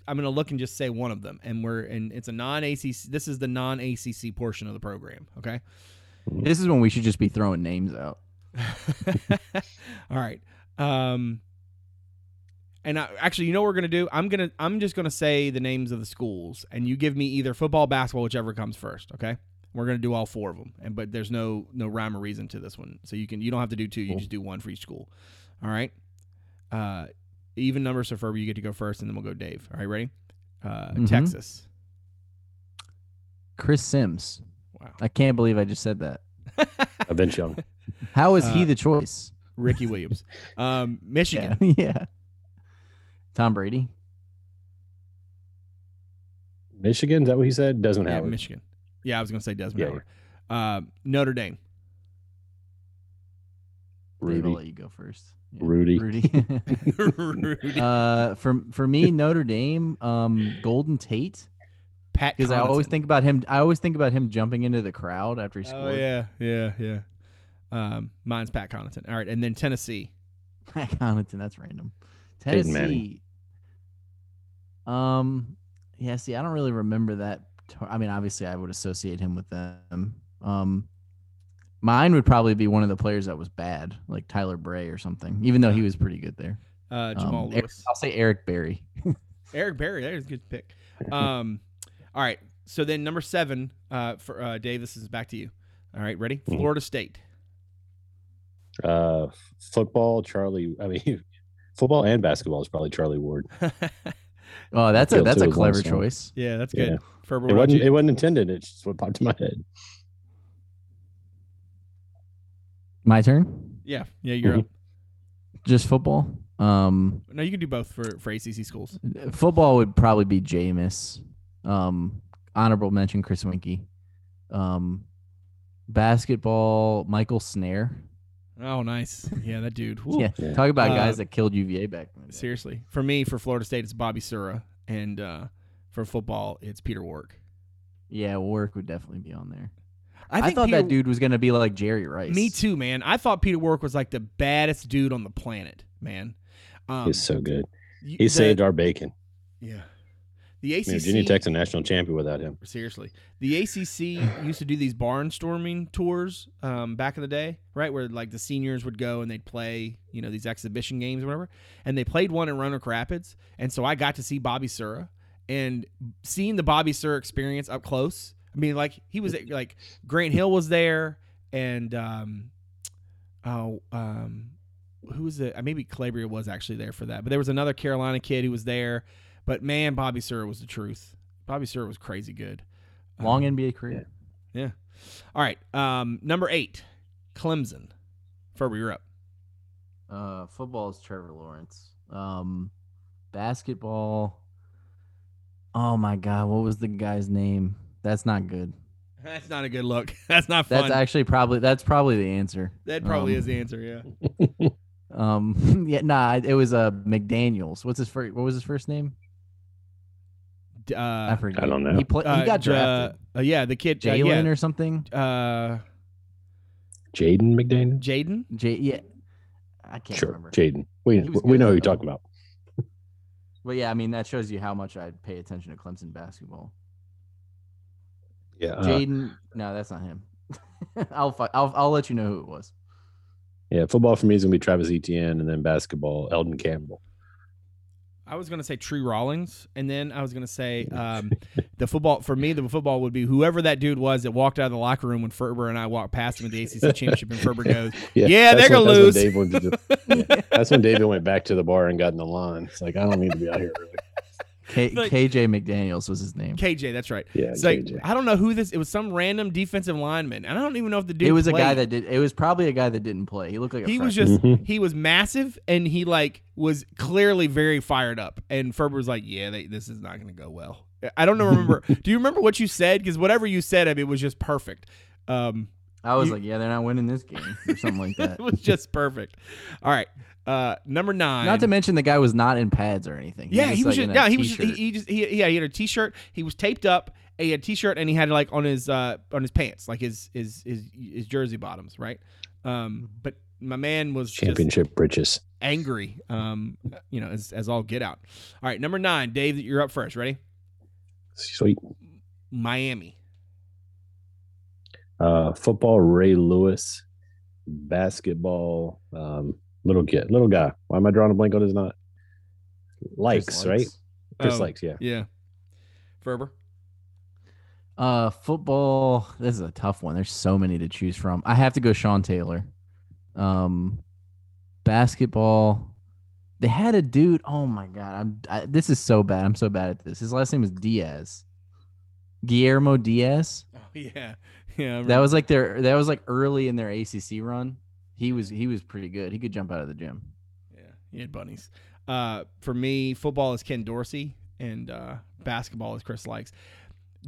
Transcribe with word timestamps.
I'm 0.06 0.18
gonna 0.18 0.28
look 0.28 0.50
and 0.50 0.60
just 0.60 0.76
say 0.76 0.90
one 0.90 1.12
of 1.12 1.22
them, 1.22 1.40
and 1.42 1.64
we're 1.64 1.80
and 1.80 2.12
it's 2.12 2.28
a 2.28 2.32
non 2.32 2.62
ACC. 2.62 3.04
This 3.08 3.26
is 3.26 3.38
the 3.38 3.48
non 3.48 3.80
ACC 3.80 4.36
portion 4.36 4.66
of 4.68 4.74
the 4.74 4.80
program. 4.80 5.28
Okay. 5.38 5.60
This 6.30 6.60
is 6.60 6.68
when 6.68 6.80
we 6.80 6.90
should 6.90 7.04
just 7.04 7.18
be 7.18 7.30
throwing 7.30 7.62
names 7.62 7.94
out. 7.94 8.18
All 10.10 10.16
right. 10.18 10.40
Um. 10.78 11.40
And 12.84 13.00
I, 13.00 13.08
actually, 13.18 13.46
you 13.46 13.52
know 13.52 13.62
what 13.62 13.66
we're 13.68 13.72
gonna 13.74 13.88
do? 13.88 14.08
I'm 14.12 14.28
gonna 14.28 14.50
I'm 14.60 14.78
just 14.78 14.94
gonna 14.94 15.10
say 15.10 15.50
the 15.50 15.58
names 15.60 15.90
of 15.90 15.98
the 15.98 16.06
schools, 16.06 16.64
and 16.70 16.86
you 16.86 16.96
give 16.96 17.16
me 17.16 17.26
either 17.26 17.52
football, 17.52 17.86
basketball, 17.88 18.22
whichever 18.22 18.54
comes 18.54 18.76
first. 18.76 19.10
Okay. 19.14 19.36
We're 19.74 19.86
gonna 19.86 19.98
do 19.98 20.14
all 20.14 20.24
four 20.24 20.50
of 20.50 20.56
them, 20.56 20.72
and 20.80 20.94
but 20.94 21.10
there's 21.10 21.30
no 21.30 21.66
no 21.72 21.88
rhyme 21.88 22.16
or 22.16 22.20
reason 22.20 22.46
to 22.48 22.60
this 22.60 22.78
one, 22.78 23.00
so 23.04 23.16
you 23.16 23.26
can 23.26 23.42
you 23.42 23.50
don't 23.50 23.58
have 23.60 23.70
to 23.70 23.76
do 23.76 23.88
two. 23.88 24.02
You 24.02 24.10
Cool. 24.10 24.18
just 24.18 24.30
do 24.30 24.40
one 24.40 24.60
for 24.60 24.70
each 24.70 24.80
school. 24.82 25.08
All 25.64 25.68
right. 25.68 25.92
Uh, 26.70 27.06
even 27.56 27.82
numbers 27.82 28.08
so 28.08 28.16
Ferber, 28.16 28.38
you 28.38 28.46
get 28.46 28.54
to 28.54 28.60
go 28.62 28.72
first, 28.72 29.00
and 29.00 29.10
then 29.10 29.16
we'll 29.16 29.24
go 29.24 29.34
Dave. 29.34 29.68
All 29.74 29.80
right, 29.80 29.86
ready? 29.88 30.10
Uh, 30.64 30.92
Mhm. 30.92 31.08
Texas. 31.08 31.66
Chris 33.56 33.82
Simms. 33.82 34.40
Wow. 34.80 34.92
I 35.00 35.08
can't 35.08 35.34
believe 35.36 35.58
I 35.58 35.64
just 35.64 35.82
said 35.82 35.98
that. 36.00 36.20
Uh, 36.56 37.14
Vince 37.14 37.36
Young. 37.36 37.56
How 38.12 38.34
is 38.36 38.46
he 38.48 38.62
Uh, 38.62 38.66
the 38.66 38.74
choice? 38.74 39.32
Ricky 39.56 39.86
Williams. 39.86 40.24
Um, 40.56 40.98
Michigan. 41.02 41.56
Yeah. 41.60 41.74
yeah. 41.76 42.04
Tom 43.34 43.54
Brady. 43.54 43.88
Michigan. 46.78 47.22
Is 47.22 47.28
that 47.28 47.36
what 47.36 47.44
he 47.46 47.52
said? 47.52 47.82
Desmond 47.82 48.08
Yeah, 48.08 48.14
Howard. 48.16 48.30
Michigan. 48.30 48.60
Yeah, 49.02 49.18
I 49.18 49.20
was 49.20 49.30
gonna 49.30 49.40
say 49.40 49.54
Desmond 49.54 49.80
Yeah, 49.80 49.86
Howard. 50.50 50.76
Um, 50.78 50.92
Notre 51.04 51.32
Dame. 51.32 51.58
Dave, 54.20 54.20
I'll 54.22 54.28
Rudy. 54.28 54.48
let 54.56 54.66
you 54.66 54.72
go 54.72 54.88
first. 54.88 55.24
Yeah. 55.52 55.58
Rudy. 55.62 55.98
Rudy. 55.98 56.30
Rudy. 57.16 57.56
uh, 57.80 58.34
for 58.34 58.62
for 58.72 58.86
me, 58.86 59.10
Notre 59.10 59.44
Dame, 59.44 59.96
um, 60.00 60.54
Golden 60.62 60.98
Tate, 60.98 61.46
Pat. 62.12 62.36
because 62.36 62.50
I 62.50 62.58
always 62.60 62.86
think 62.86 63.04
about 63.04 63.22
him. 63.22 63.44
I 63.48 63.58
always 63.58 63.78
think 63.78 63.94
about 63.96 64.12
him 64.12 64.30
jumping 64.30 64.64
into 64.64 64.82
the 64.82 64.92
crowd 64.92 65.38
after 65.38 65.60
he 65.60 65.66
scored. 65.66 65.94
Oh 65.94 65.96
yeah, 65.96 66.26
yeah, 66.38 66.72
yeah. 66.78 66.98
Um, 67.72 68.10
mine's 68.24 68.50
Pat 68.50 68.70
Connaughton. 68.70 69.08
All 69.08 69.16
right, 69.16 69.28
and 69.28 69.42
then 69.42 69.54
Tennessee. 69.54 70.10
Pat 70.66 70.90
Connaughton, 70.90 71.38
that's 71.38 71.58
random. 71.58 71.92
Tennessee. 72.40 73.22
Um, 74.86 75.56
yeah. 75.98 76.16
See, 76.16 76.34
I 76.36 76.42
don't 76.42 76.52
really 76.52 76.72
remember 76.72 77.16
that. 77.16 77.42
I 77.80 77.98
mean, 77.98 78.10
obviously, 78.10 78.46
I 78.46 78.54
would 78.54 78.70
associate 78.70 79.18
him 79.20 79.34
with 79.34 79.48
them. 79.50 80.14
Um, 80.42 80.88
Mine 81.82 82.14
would 82.14 82.26
probably 82.26 82.54
be 82.54 82.66
one 82.68 82.82
of 82.82 82.88
the 82.88 82.96
players 82.96 83.26
that 83.26 83.36
was 83.36 83.48
bad, 83.48 83.94
like 84.08 84.26
Tyler 84.28 84.56
Bray 84.56 84.88
or 84.88 84.98
something. 84.98 85.38
Even 85.42 85.60
though 85.60 85.72
he 85.72 85.82
was 85.82 85.94
pretty 85.94 86.18
good 86.18 86.36
there. 86.36 86.58
Uh, 86.90 87.14
Um, 87.16 87.18
Jamal 87.18 87.48
Eric- 87.52 87.64
Lewis. 87.64 87.84
I'll 87.88 87.94
say 87.94 88.12
Eric 88.14 88.46
Berry. 88.46 88.82
Eric 89.54 89.76
Berry, 89.76 90.02
That 90.02 90.12
is 90.14 90.24
a 90.24 90.28
good 90.28 90.48
pick. 90.48 90.70
Um, 91.12 91.60
all 92.14 92.22
right. 92.22 92.38
So 92.64 92.84
then 92.84 93.04
number 93.04 93.20
seven, 93.20 93.70
uh, 93.90 94.16
for 94.16 94.40
uh, 94.42 94.58
Dave, 94.58 94.80
this 94.80 94.96
is 94.96 95.08
back 95.08 95.28
to 95.28 95.36
you. 95.36 95.50
All 95.94 96.02
right, 96.02 96.18
ready? 96.18 96.36
Mhm. 96.48 96.56
Florida 96.56 96.80
State. 96.80 97.18
Uh, 98.84 99.28
football, 99.72 100.22
Charlie. 100.22 100.74
I 100.80 100.86
mean, 100.88 101.22
football 101.76 102.04
and 102.04 102.22
basketball 102.22 102.62
is 102.62 102.68
probably 102.68 102.90
Charlie 102.90 103.18
Ward. 103.18 103.46
Oh, 104.72 104.92
that's 104.92 105.12
a 105.12 105.22
that's 105.22 105.40
a 105.42 105.48
clever 105.48 105.74
one 105.78 105.82
song. 105.84 105.92
choice. 105.92 106.32
yeah, 106.34 106.56
that's 106.56 106.72
good. 106.72 106.88
Yeah. 106.92 106.96
Ferber, 107.24 107.50
It 107.50 107.54
wasn't. 107.54 107.80
you? 107.82 107.86
It 107.86 107.90
wasn't 107.90 108.10
intended. 108.10 108.50
It's 108.50 108.70
just 108.72 108.86
what 108.86 108.96
popped 108.98 109.20
in 109.20 109.26
my 109.26 109.34
head. 109.38 109.62
My 113.04 113.22
turn. 113.22 113.78
yeah, 113.84 114.04
yeah, 114.22 114.34
you're 114.34 114.54
Mhm. 114.54 114.58
up. 114.60 114.66
Just 115.64 115.86
football. 115.86 116.36
Um, 116.58 117.22
No, 117.32 117.42
you 117.42 117.50
can 117.50 117.60
do 117.60 117.66
both 117.66 117.92
for 117.92 118.18
for 118.18 118.32
ACC 118.32 118.64
schools. 118.64 118.98
football 119.32 119.76
would 119.76 119.94
probably 119.94 120.24
be 120.24 120.40
Jameis. 120.40 121.20
Um, 121.64 122.22
honorable 122.54 122.90
mention 122.90 123.22
Chris 123.22 123.44
Weinke. 123.44 123.80
Um, 124.50 125.04
basketball 125.88 127.04
Michael 127.04 127.40
Snaer. 127.40 127.94
Oh, 128.60 128.82
nice. 128.82 129.28
Yeah, 129.44 129.60
that 129.60 129.74
dude. 129.74 129.98
Whew. 130.00 130.20
Yeah, 130.22 130.30
Yeah. 130.38 130.54
talk 130.54 130.70
about 130.70 130.90
Uh, 130.90 130.96
guys 130.96 131.18
that 131.18 131.30
killed 131.30 131.54
UVA 131.54 131.86
back 131.86 132.08
then. 132.16 132.30
Seriously, 132.32 132.82
for 132.88 133.02
me, 133.02 133.24
for 133.24 133.38
Florida 133.38 133.64
State, 133.64 133.84
it's 133.84 133.92
Bobby 133.92 134.20
Sura, 134.20 134.64
and 134.88 135.20
uh, 135.20 135.46
for 135.90 136.04
football, 136.04 136.58
it's 136.62 136.80
Peter 136.80 137.02
Warrick. 137.02 137.40
Yeah, 138.08 138.36
Warrick 138.38 138.74
would 138.74 138.86
definitely 138.86 139.18
be 139.18 139.32
on 139.32 139.50
there. 139.50 139.70
I, 140.30 140.40
think 140.40 140.54
thought 140.56 140.66
Peter- 140.66 140.78
that 140.82 140.88
dude 140.88 141.06
was 141.06 141.18
gonna 141.18 141.38
be 141.38 141.52
like 141.52 141.74
Jerry 141.74 142.06
Rice. 142.06 142.34
Me 142.34 142.50
too, 142.50 142.76
man. 142.76 143.02
I 143.02 143.16
thought 143.16 143.42
Peter 143.42 143.58
Warrick 143.58 143.82
was 143.82 143.94
like 143.94 144.10
the 144.10 144.20
baddest 144.20 144.88
dude 144.88 145.12
on 145.12 145.22
the 145.22 145.30
planet, 145.30 145.84
man. 146.00 146.34
Um, 146.88 147.06
He's 147.06 147.22
so 147.22 147.40
good. 147.40 147.64
He 148.04 148.16
the- 148.16 148.28
saved 148.28 148.60
our 148.60 148.72
bacon. 148.72 149.12
Yeah. 149.60 149.82
The 150.62 150.74
ACC. 150.74 150.86
Virginia 150.86 151.24
Tech's 151.24 151.46
a 151.46 151.50
national 151.50 151.82
champion 151.82 152.16
without 152.16 152.40
him. 152.40 152.58
Seriously, 152.64 153.10
the 153.40 153.62
ACC 153.62 154.44
used 154.44 154.58
to 154.58 154.64
do 154.64 154.76
these 154.76 154.94
barnstorming 154.94 155.92
tours 155.92 156.48
um, 156.62 156.96
back 156.96 157.16
in 157.16 157.20
the 157.20 157.28
day, 157.28 157.58
right? 157.74 157.92
Where 157.92 158.08
like 158.08 158.30
the 158.30 158.38
seniors 158.38 158.84
would 158.84 158.98
go 158.98 159.20
and 159.20 159.30
they'd 159.30 159.44
play, 159.44 159.98
you 160.12 160.22
know, 160.22 160.30
these 160.30 160.46
exhibition 160.46 160.98
games 160.98 161.22
or 161.22 161.26
whatever. 161.26 161.48
And 161.84 161.96
they 161.96 162.04
played 162.04 162.32
one 162.32 162.48
in 162.48 162.56
Roanoke 162.56 162.86
Rapids, 162.86 163.36
and 163.58 163.72
so 163.72 163.84
I 163.84 163.94
got 163.94 164.14
to 164.16 164.22
see 164.22 164.38
Bobby 164.38 164.68
Sura 164.68 165.10
and 165.48 165.86
seeing 166.22 166.56
the 166.56 166.62
Bobby 166.62 166.92
Sura 166.92 167.18
experience 167.18 167.68
up 167.68 167.82
close. 167.82 168.34
I 168.54 168.58
mean, 168.58 168.74
like 168.74 169.00
he 169.08 169.20
was 169.20 169.36
like 169.48 169.76
Grant 170.06 170.32
Hill 170.32 170.50
was 170.50 170.68
there, 170.68 171.18
and 171.52 171.94
um, 171.94 172.50
oh, 173.44 173.82
um, 173.92 174.50
who 175.14 175.24
was 175.24 175.40
it? 175.40 175.54
Maybe 175.62 175.84
Calabria 175.84 176.26
was 176.26 176.48
actually 176.48 176.76
there 176.76 176.92
for 176.92 177.06
that, 177.06 177.24
but 177.24 177.30
there 177.30 177.38
was 177.38 177.48
another 177.48 177.72
Carolina 177.72 178.20
kid 178.20 178.44
who 178.44 178.50
was 178.50 178.64
there. 178.64 179.04
But 179.46 179.62
man, 179.62 179.94
Bobby 179.94 180.20
Sura 180.20 180.46
was 180.46 180.60
the 180.60 180.66
truth. 180.66 181.14
Bobby 181.46 181.66
Sura 181.66 181.86
was 181.86 181.96
crazy 181.96 182.32
good. 182.32 182.62
long 183.20 183.46
Um, 183.46 183.56
NBA 183.56 183.76
career. 183.76 184.08
Yeah. 184.52 184.70
All 185.34 185.42
right. 185.42 185.58
Um, 185.72 186.18
number 186.22 186.48
eight, 186.50 186.82
Clemson. 187.34 187.90
Ferber, 188.54 188.76
you're 188.76 188.92
up. 188.92 189.02
Uh, 190.10 190.46
football 190.46 190.90
is 190.90 190.98
Trevor 190.98 191.32
Lawrence. 191.32 191.90
Um, 192.10 192.70
basketball. 193.32 194.40
Oh 195.74 195.96
my 195.96 196.16
God, 196.16 196.48
what 196.48 196.62
was 196.62 196.78
the 196.78 196.88
guy's 196.88 197.28
name? 197.28 197.76
That's 198.02 198.24
not 198.24 198.46
good. 198.46 198.72
That's 199.24 199.48
not 199.48 199.64
a 199.64 199.68
good 199.68 199.84
look. 199.84 200.12
That's 200.28 200.48
not 200.48 200.66
fun. 200.66 200.82
That's 200.82 200.94
actually 200.94 201.24
probably 201.24 201.58
that's 201.58 201.82
probably 201.82 202.16
the 202.16 202.30
answer. 202.30 202.72
that 202.84 203.04
probably 203.04 203.34
um, 203.34 203.38
is 203.38 203.44
the 203.44 203.58
answer. 203.58 204.02
Yeah. 204.60 204.68
Um, 205.16 205.86
yeah, 205.88 206.00
nah, 206.02 206.40
it 206.42 206.52
was 206.54 206.74
uh 206.74 206.90
McDaniels. 206.90 207.84
What's 207.84 207.98
his 207.98 208.08
first? 208.08 208.34
What 208.34 208.42
was 208.42 208.54
his 208.54 208.64
first 208.64 208.86
name? 208.86 209.14
D- 210.86 210.94
Uh, 210.94 211.32
I 211.32 211.36
forget. 211.40 211.62
I 211.62 211.66
don't 211.66 211.82
know. 211.82 211.96
He 211.96 212.04
played. 212.04 212.26
uh, 212.26 212.36
he 212.40 212.44
got 212.46 212.60
drafted. 212.62 213.18
Uh, 213.36 213.40
yeah, 213.40 213.64
the 213.64 213.76
kid. 213.76 213.98
Uh, 214.06 214.10
Jalen 214.10 214.44
yeah. 214.44 214.50
or 214.50 214.56
something. 214.56 215.06
Uh, 215.12 215.78
Jaden 217.16 217.54
McDaniel. 217.54 217.98
Jaden. 218.00 218.44
J. 218.54 218.74
Yeah, 218.76 219.00
I 219.84 219.98
can't 219.98 220.18
Sure, 220.18 220.28
remember. 220.28 220.50
Jaden. 220.50 220.86
We 221.04 221.20
we 221.22 221.28
good, 221.28 221.60
know 221.60 221.66
who 221.68 221.72
you're 221.72 221.80
talking 221.80 222.04
about. 222.08 222.22
But 223.64 223.72
yeah, 223.76 223.90
I 223.90 223.94
mean 223.94 224.12
that 224.12 224.26
shows 224.26 224.50
you 224.50 224.60
how 224.60 224.74
much 224.74 224.96
I 224.96 225.10
pay 225.24 225.38
attention 225.38 225.72
to 225.72 225.76
Clemson 225.76 226.12
basketball. 226.12 226.72
Yeah. 228.60 228.70
uh, 228.74 228.84
Jaden, 228.84 229.36
no, 229.54 229.74
that's 229.74 229.90
not 229.90 230.02
him. 230.02 230.22
I'll, 231.10 231.32
fi- 231.32 231.50
I'll 231.52 231.72
I'll 231.74 231.90
let 231.90 232.08
you 232.08 232.14
know 232.16 232.26
who 232.26 232.38
it 232.40 232.46
was. 232.46 232.72
yeah. 233.70 233.86
Football 233.86 234.14
for 234.16 234.26
me 234.26 234.34
is 234.36 234.44
gonna 234.44 234.52
be 234.52 234.58
Travis 234.58 234.90
Etienne, 234.90 235.40
and 235.40 235.48
then 235.48 235.62
basketball 235.62 236.28
Elden 236.30 236.56
Campbell. 236.58 237.02
I 238.28 238.36
was 238.36 238.48
gonna 238.48 238.64
say 238.64 238.76
Tree 238.76 239.00
Rollins, 239.00 239.68
and 239.76 239.88
then 239.88 240.10
I 240.10 240.20
was 240.20 240.32
gonna 240.32 240.46
say 240.46 240.86
um, 240.92 241.30
the 241.78 241.86
football. 241.86 242.20
For 242.20 242.34
me, 242.34 242.52
the 242.52 242.68
football 242.68 243.00
would 243.02 243.12
be 243.12 243.24
whoever 243.24 243.62
that 243.62 243.78
dude 243.78 243.98
was 243.98 244.24
that 244.24 244.32
walked 244.32 244.58
out 244.58 244.66
of 244.66 244.72
the 244.72 244.78
locker 244.78 245.06
room 245.06 245.22
when 245.22 245.30
Ferber 245.30 245.68
and 245.68 245.78
I 245.78 245.86
walked 245.86 246.12
past 246.12 246.40
him 246.40 246.46
at 246.46 246.52
the 246.52 246.62
ACC 246.62 246.80
championship, 246.94 247.30
and 247.30 247.38
Ferber 247.38 247.62
goes, 247.64 247.92
Yeah, 248.14 248.54
that's 248.54 248.68
they're 248.68 248.78
gonna 248.78 248.92
that's 248.92 248.96
when 248.96 249.04
lose. 249.04 249.14
Dave 249.14 249.36
went 249.36 249.52
to 249.52 249.78
yeah, 250.08 250.40
that's 250.50 250.70
when 250.70 250.82
David 250.82 251.04
went 251.04 251.24
back 251.24 251.44
to 251.46 251.54
the 251.54 251.64
bar 251.64 251.88
and 251.88 251.98
got 251.98 252.12
in 252.12 252.16
the 252.16 252.26
line. 252.26 252.64
It's 252.64 252.80
like 252.82 252.96
I 252.96 253.04
don't 253.04 253.20
need 253.20 253.32
to 253.32 253.38
be 253.38 253.48
out 253.48 253.60
here. 253.60 253.72
Really. 253.78 253.92
K- 254.68 254.90
Like- 254.94 255.10
KJ 255.12 255.46
McDaniels 255.48 256.08
was 256.08 256.20
his 256.20 256.34
name. 256.34 256.56
"KJ, 256.56 256.92
that's 256.92 257.10
right." 257.10 257.26
Yeah. 257.34 257.46
It's 257.46 257.62
like 257.64 257.80
KJ. 257.80 258.00
I 258.02 258.14
don't 258.14 258.24
know 258.24 258.36
who 258.36 258.52
this. 258.54 258.70
It 258.72 258.78
was 258.78 258.88
some 258.88 259.12
random 259.12 259.50
defensive 259.50 259.96
lineman, 259.96 260.44
and 260.44 260.58
I 260.58 260.62
don't 260.62 260.76
even 260.76 260.90
know 260.90 260.98
if 260.98 261.06
the 261.06 261.14
dude. 261.14 261.28
it 261.28 261.32
was 261.32 261.46
a 261.46 261.52
guy 261.52 261.74
that 261.74 261.88
did. 261.88 262.04
It 262.04 262.18
was 262.18 262.32
probably 262.32 262.68
a 262.68 262.72
guy 262.72 262.88
that 262.88 263.00
didn't 263.02 263.26
play. 263.26 263.50
He 263.50 263.58
looked 263.58 263.74
like 263.74 263.84
a 263.84 263.90
he 263.90 263.98
was 263.98 264.14
freshman. 264.14 264.38
just 264.40 264.62
Mhm. 264.62 264.66
he 264.66 264.78
was 264.78 264.94
massive 264.94 265.58
and 265.68 265.86
he 265.86 266.04
like 266.04 266.42
was 266.56 266.84
clearly 266.98 267.46
very 267.46 267.80
fired 267.80 268.18
up 268.18 268.40
and 268.50 268.74
Ferber 268.74 268.96
was 268.96 269.06
like 269.08 269.22
yeah 269.26 269.50
they, 269.50 269.66
this 269.66 269.88
is 269.88 270.00
not 270.00 270.16
going 270.16 270.28
to 270.28 270.32
go 270.42 270.48
well 270.48 270.86
i 271.18 271.26
don't 271.26 271.36
know 271.36 271.44
remember 271.46 271.82
do 272.02 272.10
you 272.10 272.16
remember 272.16 272.40
what 272.40 272.58
you 272.58 272.66
said 272.66 273.02
because 273.02 273.18
whatever 273.18 273.46
you 273.46 273.60
said 273.60 273.86
I 273.88 273.90
mean, 273.92 274.00
it 274.06 274.08
was 274.08 274.20
just 274.22 274.38
perfect 274.38 274.86
um 275.28 275.68
I 276.02 276.14
was 276.14 276.28
you- 276.28 276.34
like, 276.34 276.42
yeah, 276.44 276.56
they're 276.58 276.68
not 276.68 276.82
winning 276.84 277.06
this 277.06 277.22
game 277.24 277.58
or 277.68 277.76
something 277.76 277.98
like 278.00 278.16
that. 278.18 278.38
it 278.38 278.42
was 278.42 278.58
just 278.60 278.90
perfect 278.92 279.36
all 279.82 279.90
right 279.92 280.08
uh 280.46 280.76
number 280.84 281.12
nine 281.12 281.46
Not 281.46 281.60
to 281.60 281.66
mention 281.66 281.94
the 281.94 282.02
guy 282.02 282.18
was 282.18 282.34
not 282.34 282.56
in 282.58 282.70
pads 282.70 283.08
or 283.08 283.16
anything. 283.16 283.48
yeah 283.52 283.66
he 283.70 283.84
was 283.84 283.96
like, 283.96 283.96
just 283.96 284.04
in 284.04 284.10
a 284.10 284.14
yeah 284.14 284.28
he 284.28 284.36
was 284.36 284.48
just, 284.48 284.60
he, 284.60 284.72
he 284.72 284.92
just 284.92 285.08
he, 285.08 285.38
yeah 285.38 285.48
he 285.48 285.54
had 285.56 285.64
a 285.64 285.68
t-shirt 285.68 286.14
he 286.32 286.42
was 286.42 286.54
taped 286.54 286.86
up 286.86 287.10
he 287.38 287.50
had 287.50 287.60
a 287.60 287.62
t-shirt 287.62 287.98
and 287.98 288.08
he 288.08 288.14
had 288.14 288.28
like 288.28 288.52
on 288.52 288.64
his 288.64 288.88
uh 288.88 289.16
on 289.32 289.42
his 289.42 289.50
pants 289.50 289.88
like 289.88 290.00
his 290.00 290.30
his 290.32 290.62
his, 290.64 290.90
his 290.94 291.26
jersey 291.26 291.56
bottoms 291.56 291.98
right 291.98 292.20
um 292.64 293.10
but 293.22 293.34
my 293.60 293.76
man 293.76 294.12
was 294.14 294.30
just 294.30 294.44
Championship 294.44 294.94
britches. 294.94 295.40
angry, 295.62 296.18
um, 296.28 296.76
you 297.08 297.22
know, 297.22 297.28
as, 297.28 297.52
as 297.52 297.70
all 297.70 297.82
get 297.82 298.02
out. 298.02 298.18
All 298.62 298.68
right, 298.68 298.78
number 298.78 298.98
nine, 298.98 299.32
Dave, 299.32 299.58
you're 299.58 299.80
up 299.80 299.90
first. 299.90 300.14
Ready? 300.14 300.36
Sweet. 301.32 301.78
Miami. 302.50 303.16
Uh, 305.18 305.54
football 305.54 306.00
Ray 306.02 306.34
Lewis. 306.34 307.02
Basketball 307.66 309.00
um, 309.12 309.54
little 309.86 310.04
kid, 310.04 310.30
little 310.30 310.48
guy. 310.48 310.72
Why 310.88 310.96
am 310.98 311.06
I 311.06 311.10
drawing 311.10 311.30
a 311.30 311.34
blank 311.34 311.54
on 311.54 311.62
his 311.62 311.74
not? 311.74 311.94
Chris 313.00 313.12
Lykes 313.18 313.66
right? 313.66 313.80
Lykes. 313.80 313.98
Chris 314.38 314.54
Oh, 314.54 314.58
likes. 314.58 314.82
Yeah. 314.82 314.96
Yeah. 315.00 315.24
Ferber. 316.20 316.52
Uh, 317.96 318.30
football. 318.30 319.28
This 319.38 319.54
is 319.54 319.60
a 319.62 319.70
tough 319.70 320.02
one. 320.02 320.14
There's 320.14 320.30
so 320.32 320.58
many 320.58 320.78
to 320.78 320.88
choose 320.88 321.16
from. 321.16 321.42
I 321.46 321.54
have 321.54 321.72
to 321.74 321.80
go 321.80 321.92
Sean 321.92 322.22
Taylor. 322.22 322.66
Um, 323.34 324.00
basketball. 324.84 325.94
They 326.60 326.68
had 326.68 326.94
a 326.94 327.02
dude. 327.02 327.42
Oh 327.44 327.66
my 327.66 327.86
god, 327.86 328.14
I'm. 328.14 328.40
I, 328.48 328.66
this 328.66 328.88
is 328.90 328.98
so 328.98 329.22
bad. 329.22 329.44
I'm 329.44 329.54
so 329.54 329.68
bad 329.68 329.90
at 329.90 330.04
this. 330.04 330.18
His 330.20 330.32
last 330.32 330.52
name 330.52 330.62
was 330.62 330.70
Diaz. 330.70 331.44
Guillermo 332.44 332.96
Diaz. 332.96 333.64
Oh, 333.74 333.80
yeah. 333.94 334.34
Yeah. 334.76 335.02
That 335.02 335.18
was 335.18 335.32
like 335.32 335.46
their. 335.46 335.82
That 335.82 335.94
was 335.94 336.08
like 336.08 336.22
early 336.26 336.68
in 336.68 336.76
their 336.76 336.90
ACC 336.90 337.40
run. 337.40 337.76
He 338.16 338.32
was. 338.32 338.48
He 338.48 338.66
was 338.66 338.82
pretty 338.82 339.08
good. 339.08 339.32
He 339.32 339.38
could 339.38 339.52
jump 339.52 339.70
out 339.70 339.80
of 339.80 339.88
the 339.88 339.94
gym. 339.94 340.22
Yeah. 340.74 340.80
He 341.12 341.20
had 341.20 341.30
bunnies. 341.30 341.70
Uh, 342.08 342.44
for 342.60 342.72
me, 342.74 343.14
football 343.14 343.52
is 343.54 343.62
Ken 343.62 343.84
Dorsey 343.84 344.34
and 344.58 344.90
uh, 344.90 345.16
basketball 345.44 345.96
is 345.96 346.02
Chris 346.02 346.24
Lykes. 346.26 346.52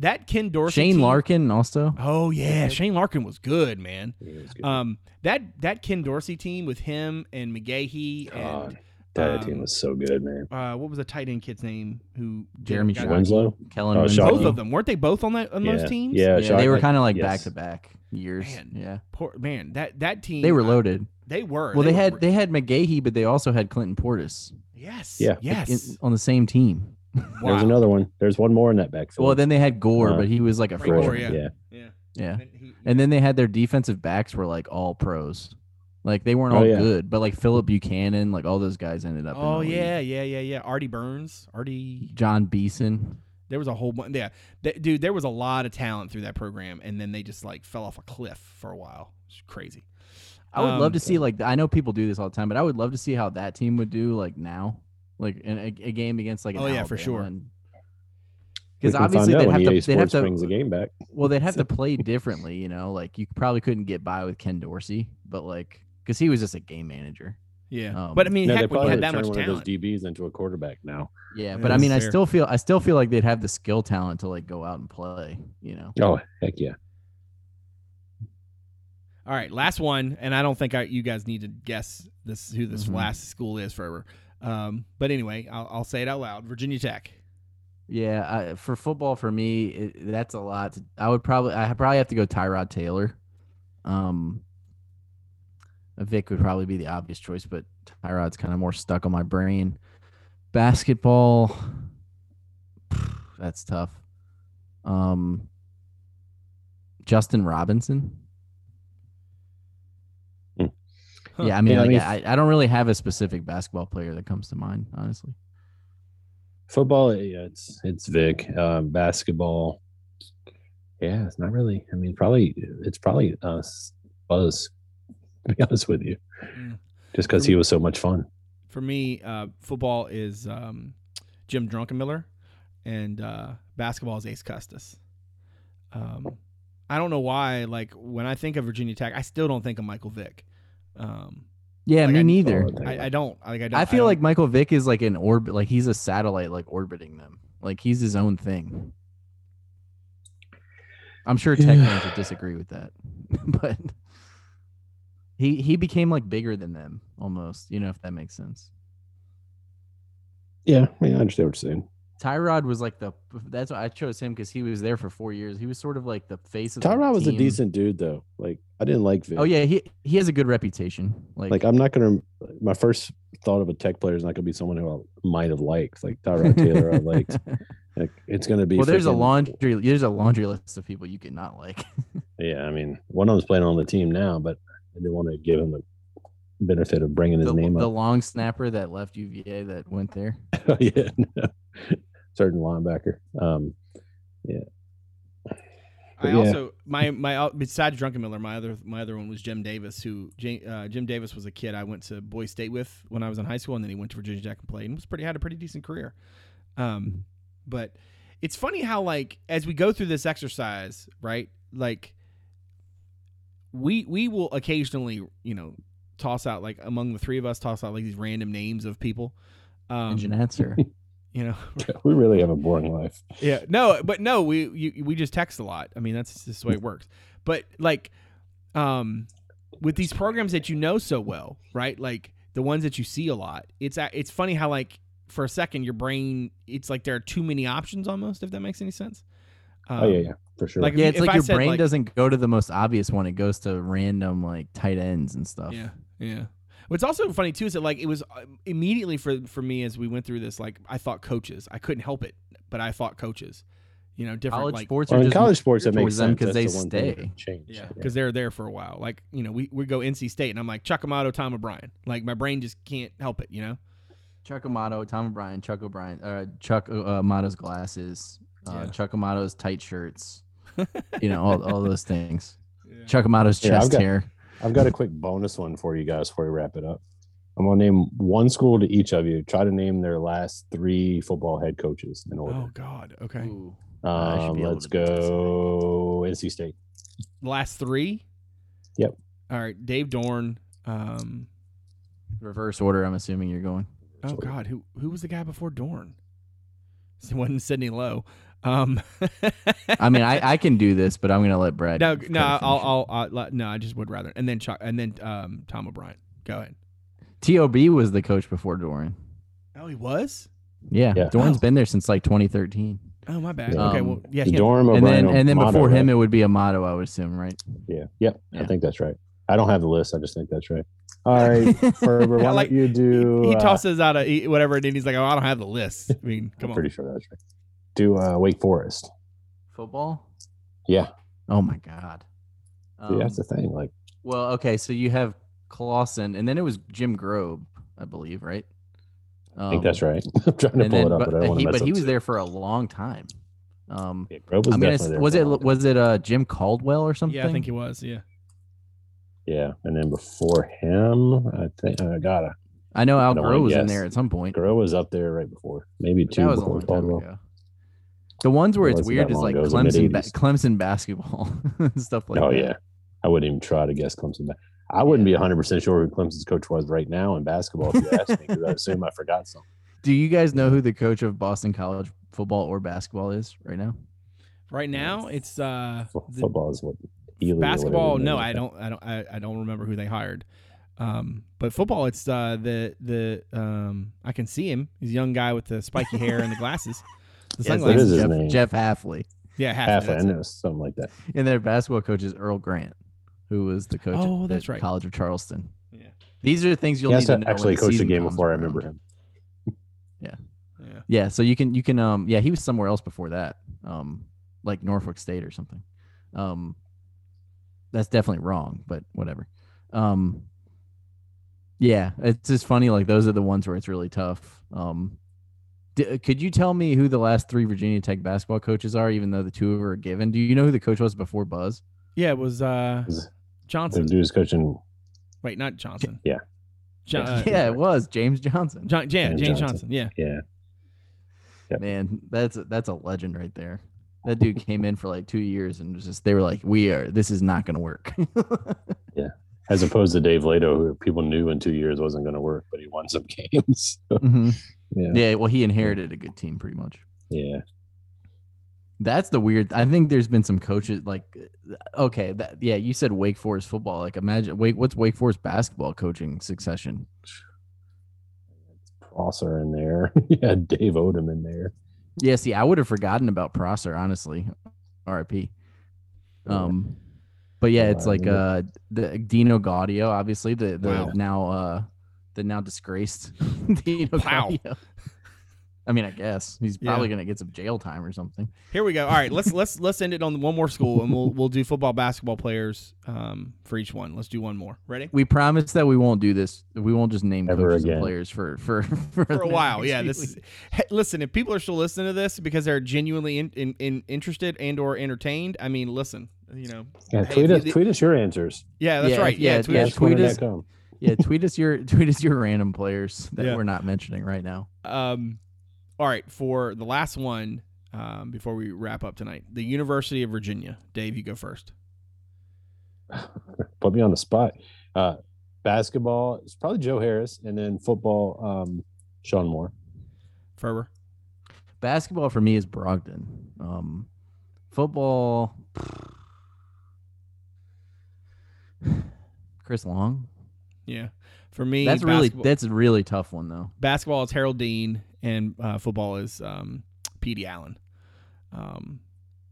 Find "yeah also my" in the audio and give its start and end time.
196.28-197.10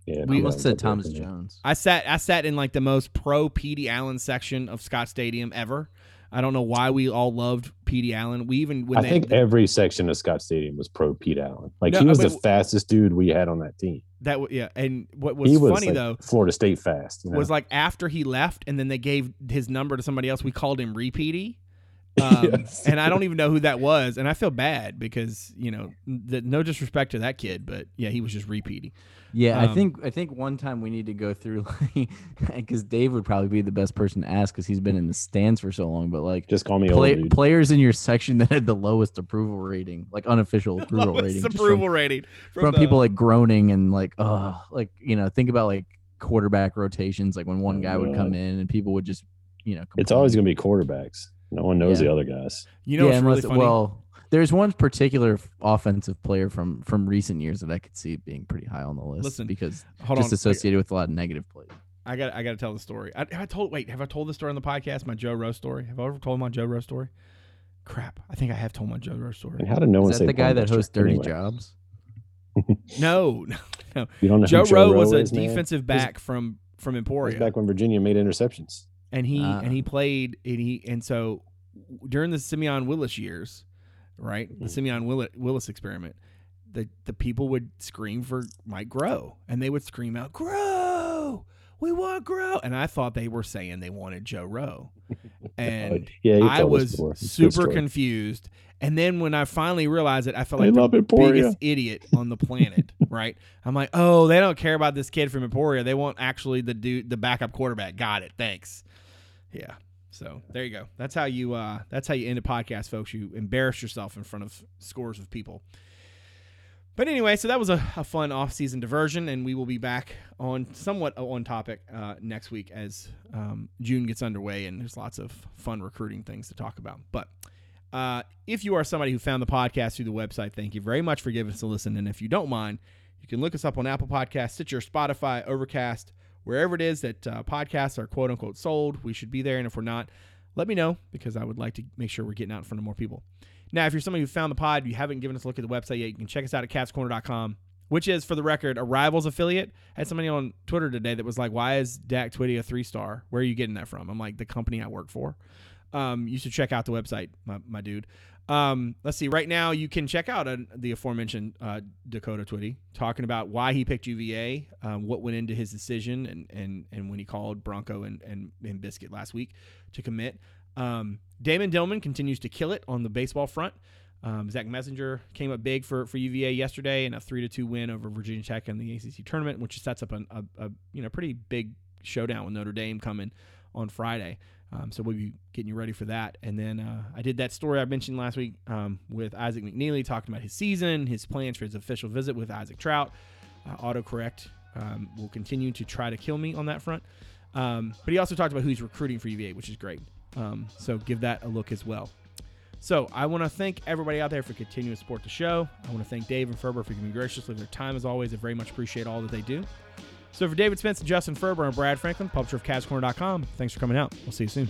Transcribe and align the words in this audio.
Yeah, 0.07 0.25
We 0.27 0.37
yeah, 0.37 0.43
almost 0.45 0.61
said 0.61 0.79
that's 0.79 0.85
up 0.85 0.99
there 0.99 1.05
Thomas. 1.05 1.09
Jones. 1.11 1.61
I 1.65 1.75
sat 1.75 2.09
I 2.09 2.17
sat 2.17 2.47
in 2.47 2.57
like 2.57 2.73
the 2.73 2.81
most 2.81 3.13
pro 3.13 3.49
Petey 3.51 3.89
Allen 3.89 4.19
section 4.19 4.69
of 4.71 4.81
Scott 4.81 5.09
Stadium 5.11 5.53
ever. 5.55 5.91
I 6.33 6.41
don't 6.41 6.53
know 6.53 6.63
why 6.63 6.91
we 6.91 7.09
all 7.09 7.33
loved 7.35 7.73
Pete 7.85 8.13
Allen. 8.13 8.47
We 8.47 8.59
even 8.59 8.87
when 8.87 8.99
I 8.99 9.03
they, 9.03 9.11
think 9.11 9.33
every 9.33 9.67
section 9.67 10.09
of 10.11 10.17
Scott 10.17 10.43
Stadium 10.43 10.77
was 10.77 10.89
pro 10.89 11.15
Pete 11.15 11.39
Allen. 11.39 11.71
Like 11.81 11.93
No, 11.95 12.01
he 12.01 12.07
was 12.07 12.19
but- 12.19 12.33
the 12.33 12.39
fastest 12.39 12.89
dude 12.89 13.13
we 13.13 13.29
had 13.29 13.49
on 13.49 13.61
that 13.61 13.79
team. 13.79 14.03
that 14.23 14.39
yeah, 14.51 14.69
and 14.75 15.07
what 15.15 15.37
was 15.37 15.51
he 15.51 15.57
was 15.57 15.73
funny 15.73 15.87
like 15.89 15.95
though 15.95 16.17
Florida 16.21 16.53
State 16.53 16.79
fast. 16.79 17.25
You 17.25 17.31
know? 17.31 17.39
was 17.39 17.51
like 17.51 17.67
after 17.71 18.09
he 18.09 18.25
left 18.25 18.65
and 18.67 18.79
then 18.79 18.89
they 18.89 18.99
gave 18.99 19.33
his 19.49 19.69
number 19.69 19.97
to 19.97 20.03
somebody 20.03 20.29
else, 20.29 20.43
we 20.43 20.51
called 20.53 20.81
him 20.81 20.95
Repeaty. 20.95 21.57
Um, 22.23 22.49
Yes. 22.61 22.87
and 22.87 22.99
I 22.99 23.11
don't 23.11 23.25
even 23.25 23.37
know 23.37 23.51
who 23.51 23.61
that 23.61 23.79
was, 23.79 24.17
and 24.17 24.27
I 24.29 24.33
feel 24.35 24.51
bad 24.51 24.99
because 24.99 25.53
you 25.57 25.71
know, 25.71 25.91
th- 26.31 26.45
no 26.45 26.63
disrespect 26.63 27.11
to 27.13 27.19
that 27.21 27.37
kid, 27.37 27.67
but 27.67 27.89
yeah, 27.97 28.09
he 28.09 28.21
was 28.23 28.33
just 28.33 28.49
repeating. 28.49 28.93
Yeah, 29.35 29.59
I 29.61 29.67
Um, 29.67 29.75
think 29.75 29.97
I 30.03 30.09
think 30.09 30.33
one 30.33 30.57
time 30.57 30.81
we 30.81 30.89
need 30.89 31.07
to 31.07 31.15
go 31.15 31.35
through 31.35 31.67
like 31.95 32.09
because 32.55 32.83
Dave 32.85 33.13
would 33.13 33.27
probably 33.27 33.49
be 33.49 33.61
the 33.61 33.71
best 33.73 33.95
person 33.95 34.23
to 34.23 34.31
ask 34.31 34.55
because 34.55 34.67
he's 34.67 34.81
been 34.81 34.97
in 34.97 35.09
the 35.09 35.13
stands 35.13 35.61
for 35.61 35.71
so 35.73 35.91
long. 35.91 36.09
But 36.09 36.23
like 36.23 36.47
just 36.49 36.65
call 36.65 36.79
me 36.79 36.89
play, 36.89 37.17
old 37.19 37.31
players 37.31 37.71
in 37.71 37.79
your 37.81 37.93
section 37.93 38.39
that 38.39 38.51
had 38.51 38.65
the 38.65 38.75
lowest 38.75 39.19
approval 39.19 39.59
rating, 39.59 40.07
like 40.11 40.27
unofficial 40.27 40.81
approval 40.83 41.15
rating, 41.15 41.43
just 41.43 41.55
approval 41.55 41.91
rating 41.91 42.25
from, 42.55 42.63
from 42.63 42.73
the- 42.73 42.79
people 42.79 42.97
like 42.97 43.15
groaning 43.15 43.73
and 43.73 43.93
like 43.93 44.15
oh, 44.17 44.59
like 44.71 44.89
you 44.99 45.17
know, 45.17 45.29
think 45.29 45.51
about 45.51 45.67
like 45.67 45.85
quarterback 46.19 46.79
rotations, 46.79 47.37
like 47.37 47.47
when 47.47 47.61
one 47.61 47.83
guy 47.83 47.95
would 47.99 48.15
come 48.15 48.33
in 48.33 48.59
and 48.59 48.69
people 48.71 48.95
would 48.95 49.05
just 49.05 49.23
you 49.65 49.75
know. 49.75 49.85
It's 49.99 50.13
always 50.13 50.35
going 50.35 50.47
to 50.47 50.51
be 50.51 50.55
quarterbacks. 50.57 51.27
No 51.57 51.63
one 51.65 51.79
knows 51.79 52.01
Yeah. 52.01 52.07
the 52.09 52.13
other 52.13 52.25
guys. 52.25 52.67
You 52.85 52.99
know, 52.99 53.09
yeah, 53.09 53.15
what's 53.21 53.25
really 53.25 53.43
funny. 53.43 53.59
well, 53.59 54.05
there's 54.31 54.53
one 54.53 54.73
particular 54.73 55.39
offensive 55.61 56.23
player 56.23 56.49
from 56.51 56.83
from 56.83 57.09
recent 57.09 57.41
years 57.41 57.61
that 57.61 57.71
I 57.71 57.79
could 57.79 57.97
see 57.97 58.17
being 58.17 58.45
pretty 58.45 58.67
high 58.67 58.83
on 58.83 58.97
the 58.97 59.05
list 59.05 59.25
Listen, 59.25 59.47
because 59.47 59.85
Hold 60.05 60.19
just 60.19 60.31
on, 60.33 60.35
associated 60.35 60.77
with 60.79 60.91
a 60.91 60.95
lot 60.95 61.05
of 61.09 61.11
negative 61.11 61.49
plays. 61.49 61.69
I 62.05 62.15
got 62.17 62.33
I 62.35 62.43
got 62.45 62.51
to 62.53 62.57
tell 62.57 62.73
the 62.73 62.79
story. 62.79 63.11
I, 63.17 63.21
have 63.33 63.41
I 63.41 63.47
told 63.47 63.73
wait 63.73 63.91
have 63.91 64.01
I 64.01 64.07
told 64.07 64.29
the 64.29 64.35
story 64.35 64.51
on 64.51 64.55
the 64.55 64.61
podcast? 64.63 65.07
My 65.07 65.15
Joe 65.15 65.33
Rowe 65.33 65.53
story. 65.53 65.87
Have 65.87 65.99
I 65.99 66.07
ever 66.07 66.19
told 66.19 66.39
my 66.39 66.49
Joe 66.49 66.65
Rowe 66.65 66.81
story? 66.81 67.09
Crap, 67.85 68.21
I 68.31 68.35
think 68.35 68.51
I 68.51 68.55
have 68.55 68.73
told 68.73 68.91
my 68.91 68.99
Joe 68.99 69.15
Rowe 69.15 69.33
story. 69.33 69.57
And 69.61 69.69
how 69.69 69.77
did 69.77 69.89
no 69.89 70.03
one 70.03 70.11
Is 70.11 70.19
say 70.19 70.27
that 70.27 70.33
the 70.37 70.43
guy 70.43 70.53
that 70.53 70.69
hosts 70.71 70.91
Dirty 70.93 71.11
Anyway, 71.11 71.25
Jobs? 71.27 71.73
No, 72.99 73.45
no. 73.49 73.57
no. 73.95 74.07
You 74.21 74.29
don't 74.29 74.41
know 74.41 74.47
Joe, 74.47 74.65
who 74.65 74.75
Rowe 74.75 74.93
was 74.93 75.13
a 75.13 75.17
is, 75.19 75.33
man? 75.33 75.49
defensive 75.49 75.87
back 75.87 76.19
from 76.19 76.59
from 76.79 76.95
That 76.95 76.99
was 76.99 77.35
Emporia. 77.35 77.39
back 77.39 77.57
when 77.57 77.67
Virginia 77.67 78.01
made 78.01 78.17
interceptions. 78.17 78.87
And 79.13 79.27
he 79.27 79.41
Ah. 79.43 79.61
and 79.61 79.73
he 79.73 79.83
played 79.83 80.37
and 80.45 80.59
he 80.61 80.85
and 80.89 81.03
so 81.03 81.43
during 82.09 82.31
the 82.31 82.39
Symmion 82.39 82.87
Willis 82.87 83.17
years, 83.19 83.65
right? 84.19 84.49
The 84.59 84.67
Mhm. 84.67 84.69
Symmion 84.71 85.05
Willis, 85.07 85.29
Willis 85.37 85.69
experiment, 85.69 86.17
the 86.71 86.89
the 87.05 87.13
people 87.13 87.49
would 87.51 87.71
scream 87.79 88.23
for 88.23 88.45
Mike 88.67 88.89
Groh, 88.89 89.37
and 89.49 89.63
they 89.63 89.71
would 89.71 89.83
scream 89.85 90.17
out, 90.17 90.33
"Groh! 90.33 91.45
we 91.79 91.93
want 91.93 92.25
Groh, 92.25 92.59
and 92.63 92.75
I 92.75 92.87
thought 92.87 93.15
they 93.15 93.29
were 93.29 93.43
saying 93.43 93.81
they 93.81 93.91
wanted 93.91 94.25
Joe 94.25 94.45
Rowe, 94.45 94.91
and 95.59 96.09
yeah, 96.23 96.39
I 96.39 96.65
was 96.65 96.93
before. 96.93 97.13
It's 97.13 97.39
a 97.39 97.43
good 97.43 97.53
super 97.53 97.73
confused. 97.73 98.49
And 98.79 98.99
then 98.99 99.21
when 99.21 99.33
I 99.33 99.47
finally 99.47 99.87
realized 99.89 100.27
it, 100.29 100.35
I 100.35 100.45
felt 100.45 100.61
like 100.61 100.75
the 100.75 100.81
love 100.81 100.91
biggest 100.91 101.57
idiot 101.63 102.05
on 102.15 102.29
the 102.29 102.37
planet. 102.37 102.93
right? 103.09 103.35
I'm 103.65 103.75
like, 103.75 103.89
oh, 103.95 104.27
they 104.27 104.39
don't 104.39 104.59
care 104.59 104.75
about 104.75 104.95
this 104.95 105.09
kid 105.09 105.33
from 105.33 105.45
Emporia. 105.45 105.83
They 105.83 105.95
want 105.95 106.19
actually 106.21 106.61
the 106.61 106.75
dude, 106.75 107.09
the 107.09 107.17
backup 107.17 107.53
quarterback. 107.53 107.97
Got 107.97 108.23
it. 108.23 108.33
Thanks. 108.37 108.85
Yeah. 109.57 109.75
So 110.11 110.43
there 110.51 110.65
you 110.65 110.71
go. 110.71 110.87
That's 110.97 111.15
how 111.15 111.25
you. 111.25 111.55
uh 111.55 111.81
That's 111.89 112.09
how 112.09 112.15
you 112.15 112.29
end 112.29 112.39
a 112.39 112.43
podcast, 112.43 112.89
folks. 112.89 113.13
You 113.13 113.31
embarrass 113.35 113.83
yourself 113.83 114.17
in 114.17 114.25
front 114.25 114.45
of 114.45 114.63
scores 114.79 115.19
of 115.19 115.31
people. 115.31 115.63
But 116.95 117.09
anyway, 117.09 117.37
so 117.37 117.49
that 117.49 117.59
was 117.59 117.69
a, 117.69 117.83
a 117.97 118.05
fun 118.05 118.33
off-season 118.33 118.81
diversion, 118.81 119.29
and 119.29 119.45
we 119.45 119.55
will 119.55 119.67
be 119.67 119.77
back 119.77 120.15
on 120.41 120.73
somewhat 120.73 121.13
on 121.19 121.45
topic 121.45 121.83
uh, 121.95 122.15
next 122.23 122.51
week 122.51 122.71
as 122.71 123.09
um, 123.35 123.69
June 123.83 124.07
gets 124.07 124.23
underway, 124.23 124.65
and 124.65 124.81
there's 124.81 124.97
lots 124.97 125.19
of 125.19 125.31
fun 125.57 125.83
recruiting 125.83 126.23
things 126.23 126.49
to 126.49 126.55
talk 126.55 126.79
about. 126.79 127.01
But 127.13 127.29
uh, 127.93 128.23
if 128.47 128.65
you 128.65 128.77
are 128.77 128.85
somebody 128.85 129.13
who 129.13 129.19
found 129.19 129.43
the 129.43 129.47
podcast 129.47 129.97
through 129.97 130.07
the 130.07 130.13
website, 130.13 130.55
thank 130.55 130.75
you 130.75 130.81
very 130.81 131.03
much 131.03 131.21
for 131.21 131.31
giving 131.31 131.53
us 131.53 131.61
a 131.61 131.67
listen. 131.67 131.99
And 131.99 132.09
if 132.09 132.23
you 132.23 132.29
don't 132.29 132.49
mind, 132.49 132.79
you 133.21 133.29
can 133.29 133.43
look 133.43 133.55
us 133.55 133.67
up 133.67 133.77
on 133.77 133.87
Apple 133.87 134.09
Podcasts, 134.09 134.53
Stitcher, 134.53 134.81
Spotify, 134.81 135.47
Overcast, 135.47 136.13
wherever 136.47 136.77
it 136.77 136.81
is 136.81 137.01
that 137.01 137.27
uh, 137.27 137.43
podcasts 137.43 137.99
are 137.99 138.07
quote 138.07 138.31
unquote 138.31 138.57
sold. 138.57 139.03
We 139.03 139.13
should 139.13 139.31
be 139.31 139.43
there, 139.43 139.59
and 139.59 139.67
if 139.67 139.77
we're 139.77 139.83
not, 139.83 140.09
let 140.55 140.69
me 140.69 140.75
know 140.75 140.97
because 141.11 141.37
I 141.37 141.45
would 141.45 141.59
like 141.59 141.75
to 141.75 141.83
make 141.97 142.09
sure 142.09 142.25
we're 142.25 142.33
getting 142.33 142.53
out 142.53 142.59
in 142.59 142.65
front 142.65 142.79
of 142.79 142.85
more 142.85 142.95
people. 142.95 143.23
Now, 143.73 143.85
if 143.87 143.93
you're 143.93 144.01
somebody 144.01 144.23
who 144.23 144.29
found 144.29 144.53
the 144.53 144.57
pod, 144.57 144.87
you 144.87 144.95
haven't 144.95 145.21
given 145.21 145.37
us 145.37 145.45
a 145.45 145.49
look 145.49 145.59
at 145.59 145.69
the 145.69 145.75
website 145.75 145.99
yet, 145.99 146.07
you 146.07 146.15
can 146.15 146.27
check 146.29 146.45
us 146.45 146.55
out 146.55 146.63
at 146.63 146.71
cavscorner.com, 146.71 147.57
which 147.89 148.07
is, 148.07 148.25
for 148.25 148.37
the 148.37 148.43
record, 148.45 148.79
a 148.79 148.85
Rivals 148.85 149.27
affiliate. 149.27 149.73
I 149.97 150.01
had 150.01 150.09
somebody 150.09 150.29
on 150.29 150.55
Twitter 150.67 150.89
today 150.89 151.15
that 151.15 151.27
was 151.27 151.37
like, 151.37 151.51
why 151.51 151.79
is 151.79 151.99
Dak 151.99 152.33
Twitty 152.33 152.59
a 152.59 152.63
three 152.63 152.85
star? 152.85 153.25
Where 153.31 153.41
are 153.41 153.45
you 153.45 153.57
getting 153.57 153.75
that 153.75 153.89
from? 153.89 154.09
I'm 154.09 154.19
like, 154.19 154.37
the 154.37 154.47
company 154.47 154.81
I 154.81 154.87
work 154.87 155.11
for. 155.11 155.37
Um, 155.93 156.29
you 156.29 156.39
should 156.39 156.53
check 156.53 156.73
out 156.73 156.85
the 156.85 156.93
website, 156.93 157.31
my, 157.45 157.59
my 157.67 157.81
dude. 157.81 158.07
Um, 158.49 158.95
let's 159.03 159.17
see. 159.17 159.29
Right 159.29 159.49
now, 159.49 159.73
you 159.73 159.89
can 159.89 160.07
check 160.07 160.29
out 160.29 160.47
uh, 160.47 160.57
the 160.75 160.93
aforementioned 160.93 161.57
uh, 161.61 161.81
Dakota 162.09 162.45
Twitty 162.45 162.77
talking 162.95 163.25
about 163.25 163.49
why 163.49 163.73
he 163.73 163.85
picked 163.85 164.07
UVA, 164.07 164.69
um, 164.83 165.07
what 165.07 165.21
went 165.21 165.37
into 165.37 165.55
his 165.55 165.71
decision, 165.71 166.27
and 166.27 166.47
and 166.51 166.85
and 166.93 167.11
when 167.11 167.19
he 167.19 167.25
called 167.25 167.65
Bronco 167.65 168.05
and 168.05 168.23
and, 168.23 168.53
and 168.63 168.81
Biscuit 168.81 169.11
last 169.11 169.35
week 169.35 169.51
to 169.95 170.03
commit. 170.03 170.39
Um, 170.77 171.19
Damon 171.41 171.71
Dillman 171.71 172.03
continues 172.03 172.39
to 172.41 172.49
kill 172.49 172.73
it 172.73 172.85
on 172.87 173.03
the 173.03 173.09
baseball 173.09 173.47
front. 173.47 173.75
Um, 174.23 174.51
Zach 174.51 174.67
Messinger 174.67 175.21
came 175.35 175.53
up 175.53 175.63
big 175.63 175.85
for, 175.85 176.07
for 176.07 176.19
UVA 176.19 176.53
yesterday 176.53 177.05
in 177.05 177.15
a 177.15 177.21
three 177.21 177.43
to 177.43 177.49
two 177.49 177.67
win 177.67 177.91
over 177.91 178.09
Virginia 178.09 178.43
Tech 178.43 178.69
in 178.69 178.79
the 178.79 178.97
ACC 178.97 179.25
tournament, 179.25 179.59
which 179.59 179.81
sets 179.81 180.03
up 180.03 180.13
an, 180.13 180.27
a, 180.31 180.67
a 180.67 180.71
you 180.93 181.03
know 181.03 181.09
pretty 181.09 181.33
big 181.33 181.73
showdown 182.03 182.45
with 182.45 182.55
Notre 182.55 182.73
Dame 182.73 183.01
coming 183.01 183.33
on 183.75 183.89
Friday. 183.89 184.39
Um, 184.73 184.91
so 184.91 185.03
we'll 185.03 185.17
be 185.17 185.33
getting 185.53 185.69
you 185.69 185.75
ready 185.75 185.93
for 185.93 186.07
that. 186.07 186.39
And 186.43 186.59
then 186.59 186.81
uh, 186.81 187.03
I 187.17 187.23
did 187.23 187.37
that 187.37 187.53
story 187.53 187.81
I 187.81 187.85
mentioned 187.85 188.19
last 188.19 188.37
week 188.37 188.55
um, 188.67 188.99
with 189.09 189.35
Isaac 189.35 189.65
McKneely 189.65 190.05
talking 190.05 190.35
about 190.35 190.43
his 190.43 190.53
season, 190.53 191.07
his 191.07 191.25
plans 191.25 191.57
for 191.57 191.65
his 191.65 191.75
official 191.75 192.09
visit 192.09 192.35
with 192.35 192.51
Isaac 192.51 192.79
Traudt. 192.79 193.11
Uh, 193.69 193.77
autocorrect 193.77 194.49
um, 194.75 195.09
will 195.17 195.29
continue 195.29 195.73
to 195.73 195.85
try 195.85 196.11
to 196.11 196.17
kill 196.17 196.39
me 196.39 196.55
on 196.55 196.67
that 196.67 196.83
front. 196.83 197.03
Um, 197.55 197.95
but 198.05 198.13
he 198.13 198.19
also 198.19 198.35
talked 198.35 198.53
about 198.53 198.63
who 198.63 198.69
he's 198.69 198.83
recruiting 198.83 199.19
for 199.19 199.29
UVA, 199.29 199.53
which 199.55 199.69
is 199.69 199.77
great. 199.77 200.01
Um, 200.37 200.67
so 200.79 200.99
give 200.99 201.21
that 201.21 201.43
a 201.45 201.49
look 201.49 201.73
as 201.73 201.87
well. 201.87 202.11
So 202.81 203.09
I 203.13 203.27
want 203.27 203.43
to 203.43 203.49
thank 203.49 203.81
everybody 203.87 204.21
out 204.21 204.31
there 204.31 204.43
for 204.43 204.53
continuing 204.53 204.95
to 204.95 205.01
support 205.01 205.23
the 205.23 205.29
show. 205.29 205.69
I 205.85 205.91
want 205.91 206.05
to 206.05 206.09
thank 206.09 206.29
Dave 206.29 206.49
and 206.49 206.59
Ferber 206.59 206.83
for 206.83 206.91
giving 206.91 207.07
me 207.07 207.13
graciously 207.13 207.55
their 207.55 207.67
time 207.67 207.97
as 207.97 208.05
always. 208.05 208.35
I 208.35 208.37
very 208.37 208.55
much 208.55 208.71
appreciate 208.71 209.07
all 209.07 209.23
that 209.23 209.31
they 209.31 209.41
do. 209.41 209.65
So 210.37 210.47
for 210.47 210.55
David 210.55 210.79
Spence 210.79 210.99
and 210.99 211.09
Justin 211.09 211.35
Ferber 211.35 211.65
and 211.65 211.75
Brad 211.75 211.99
Franklin, 211.99 212.29
publisher 212.29 212.57
of 212.57 212.63
CavsCorner.com, 212.63 213.45
thanks 213.57 213.73
for 213.73 213.81
coming 213.81 213.97
out. 213.97 214.15
We'll 214.27 214.33
see 214.33 214.45
you 214.45 214.49
soon. 214.49 214.69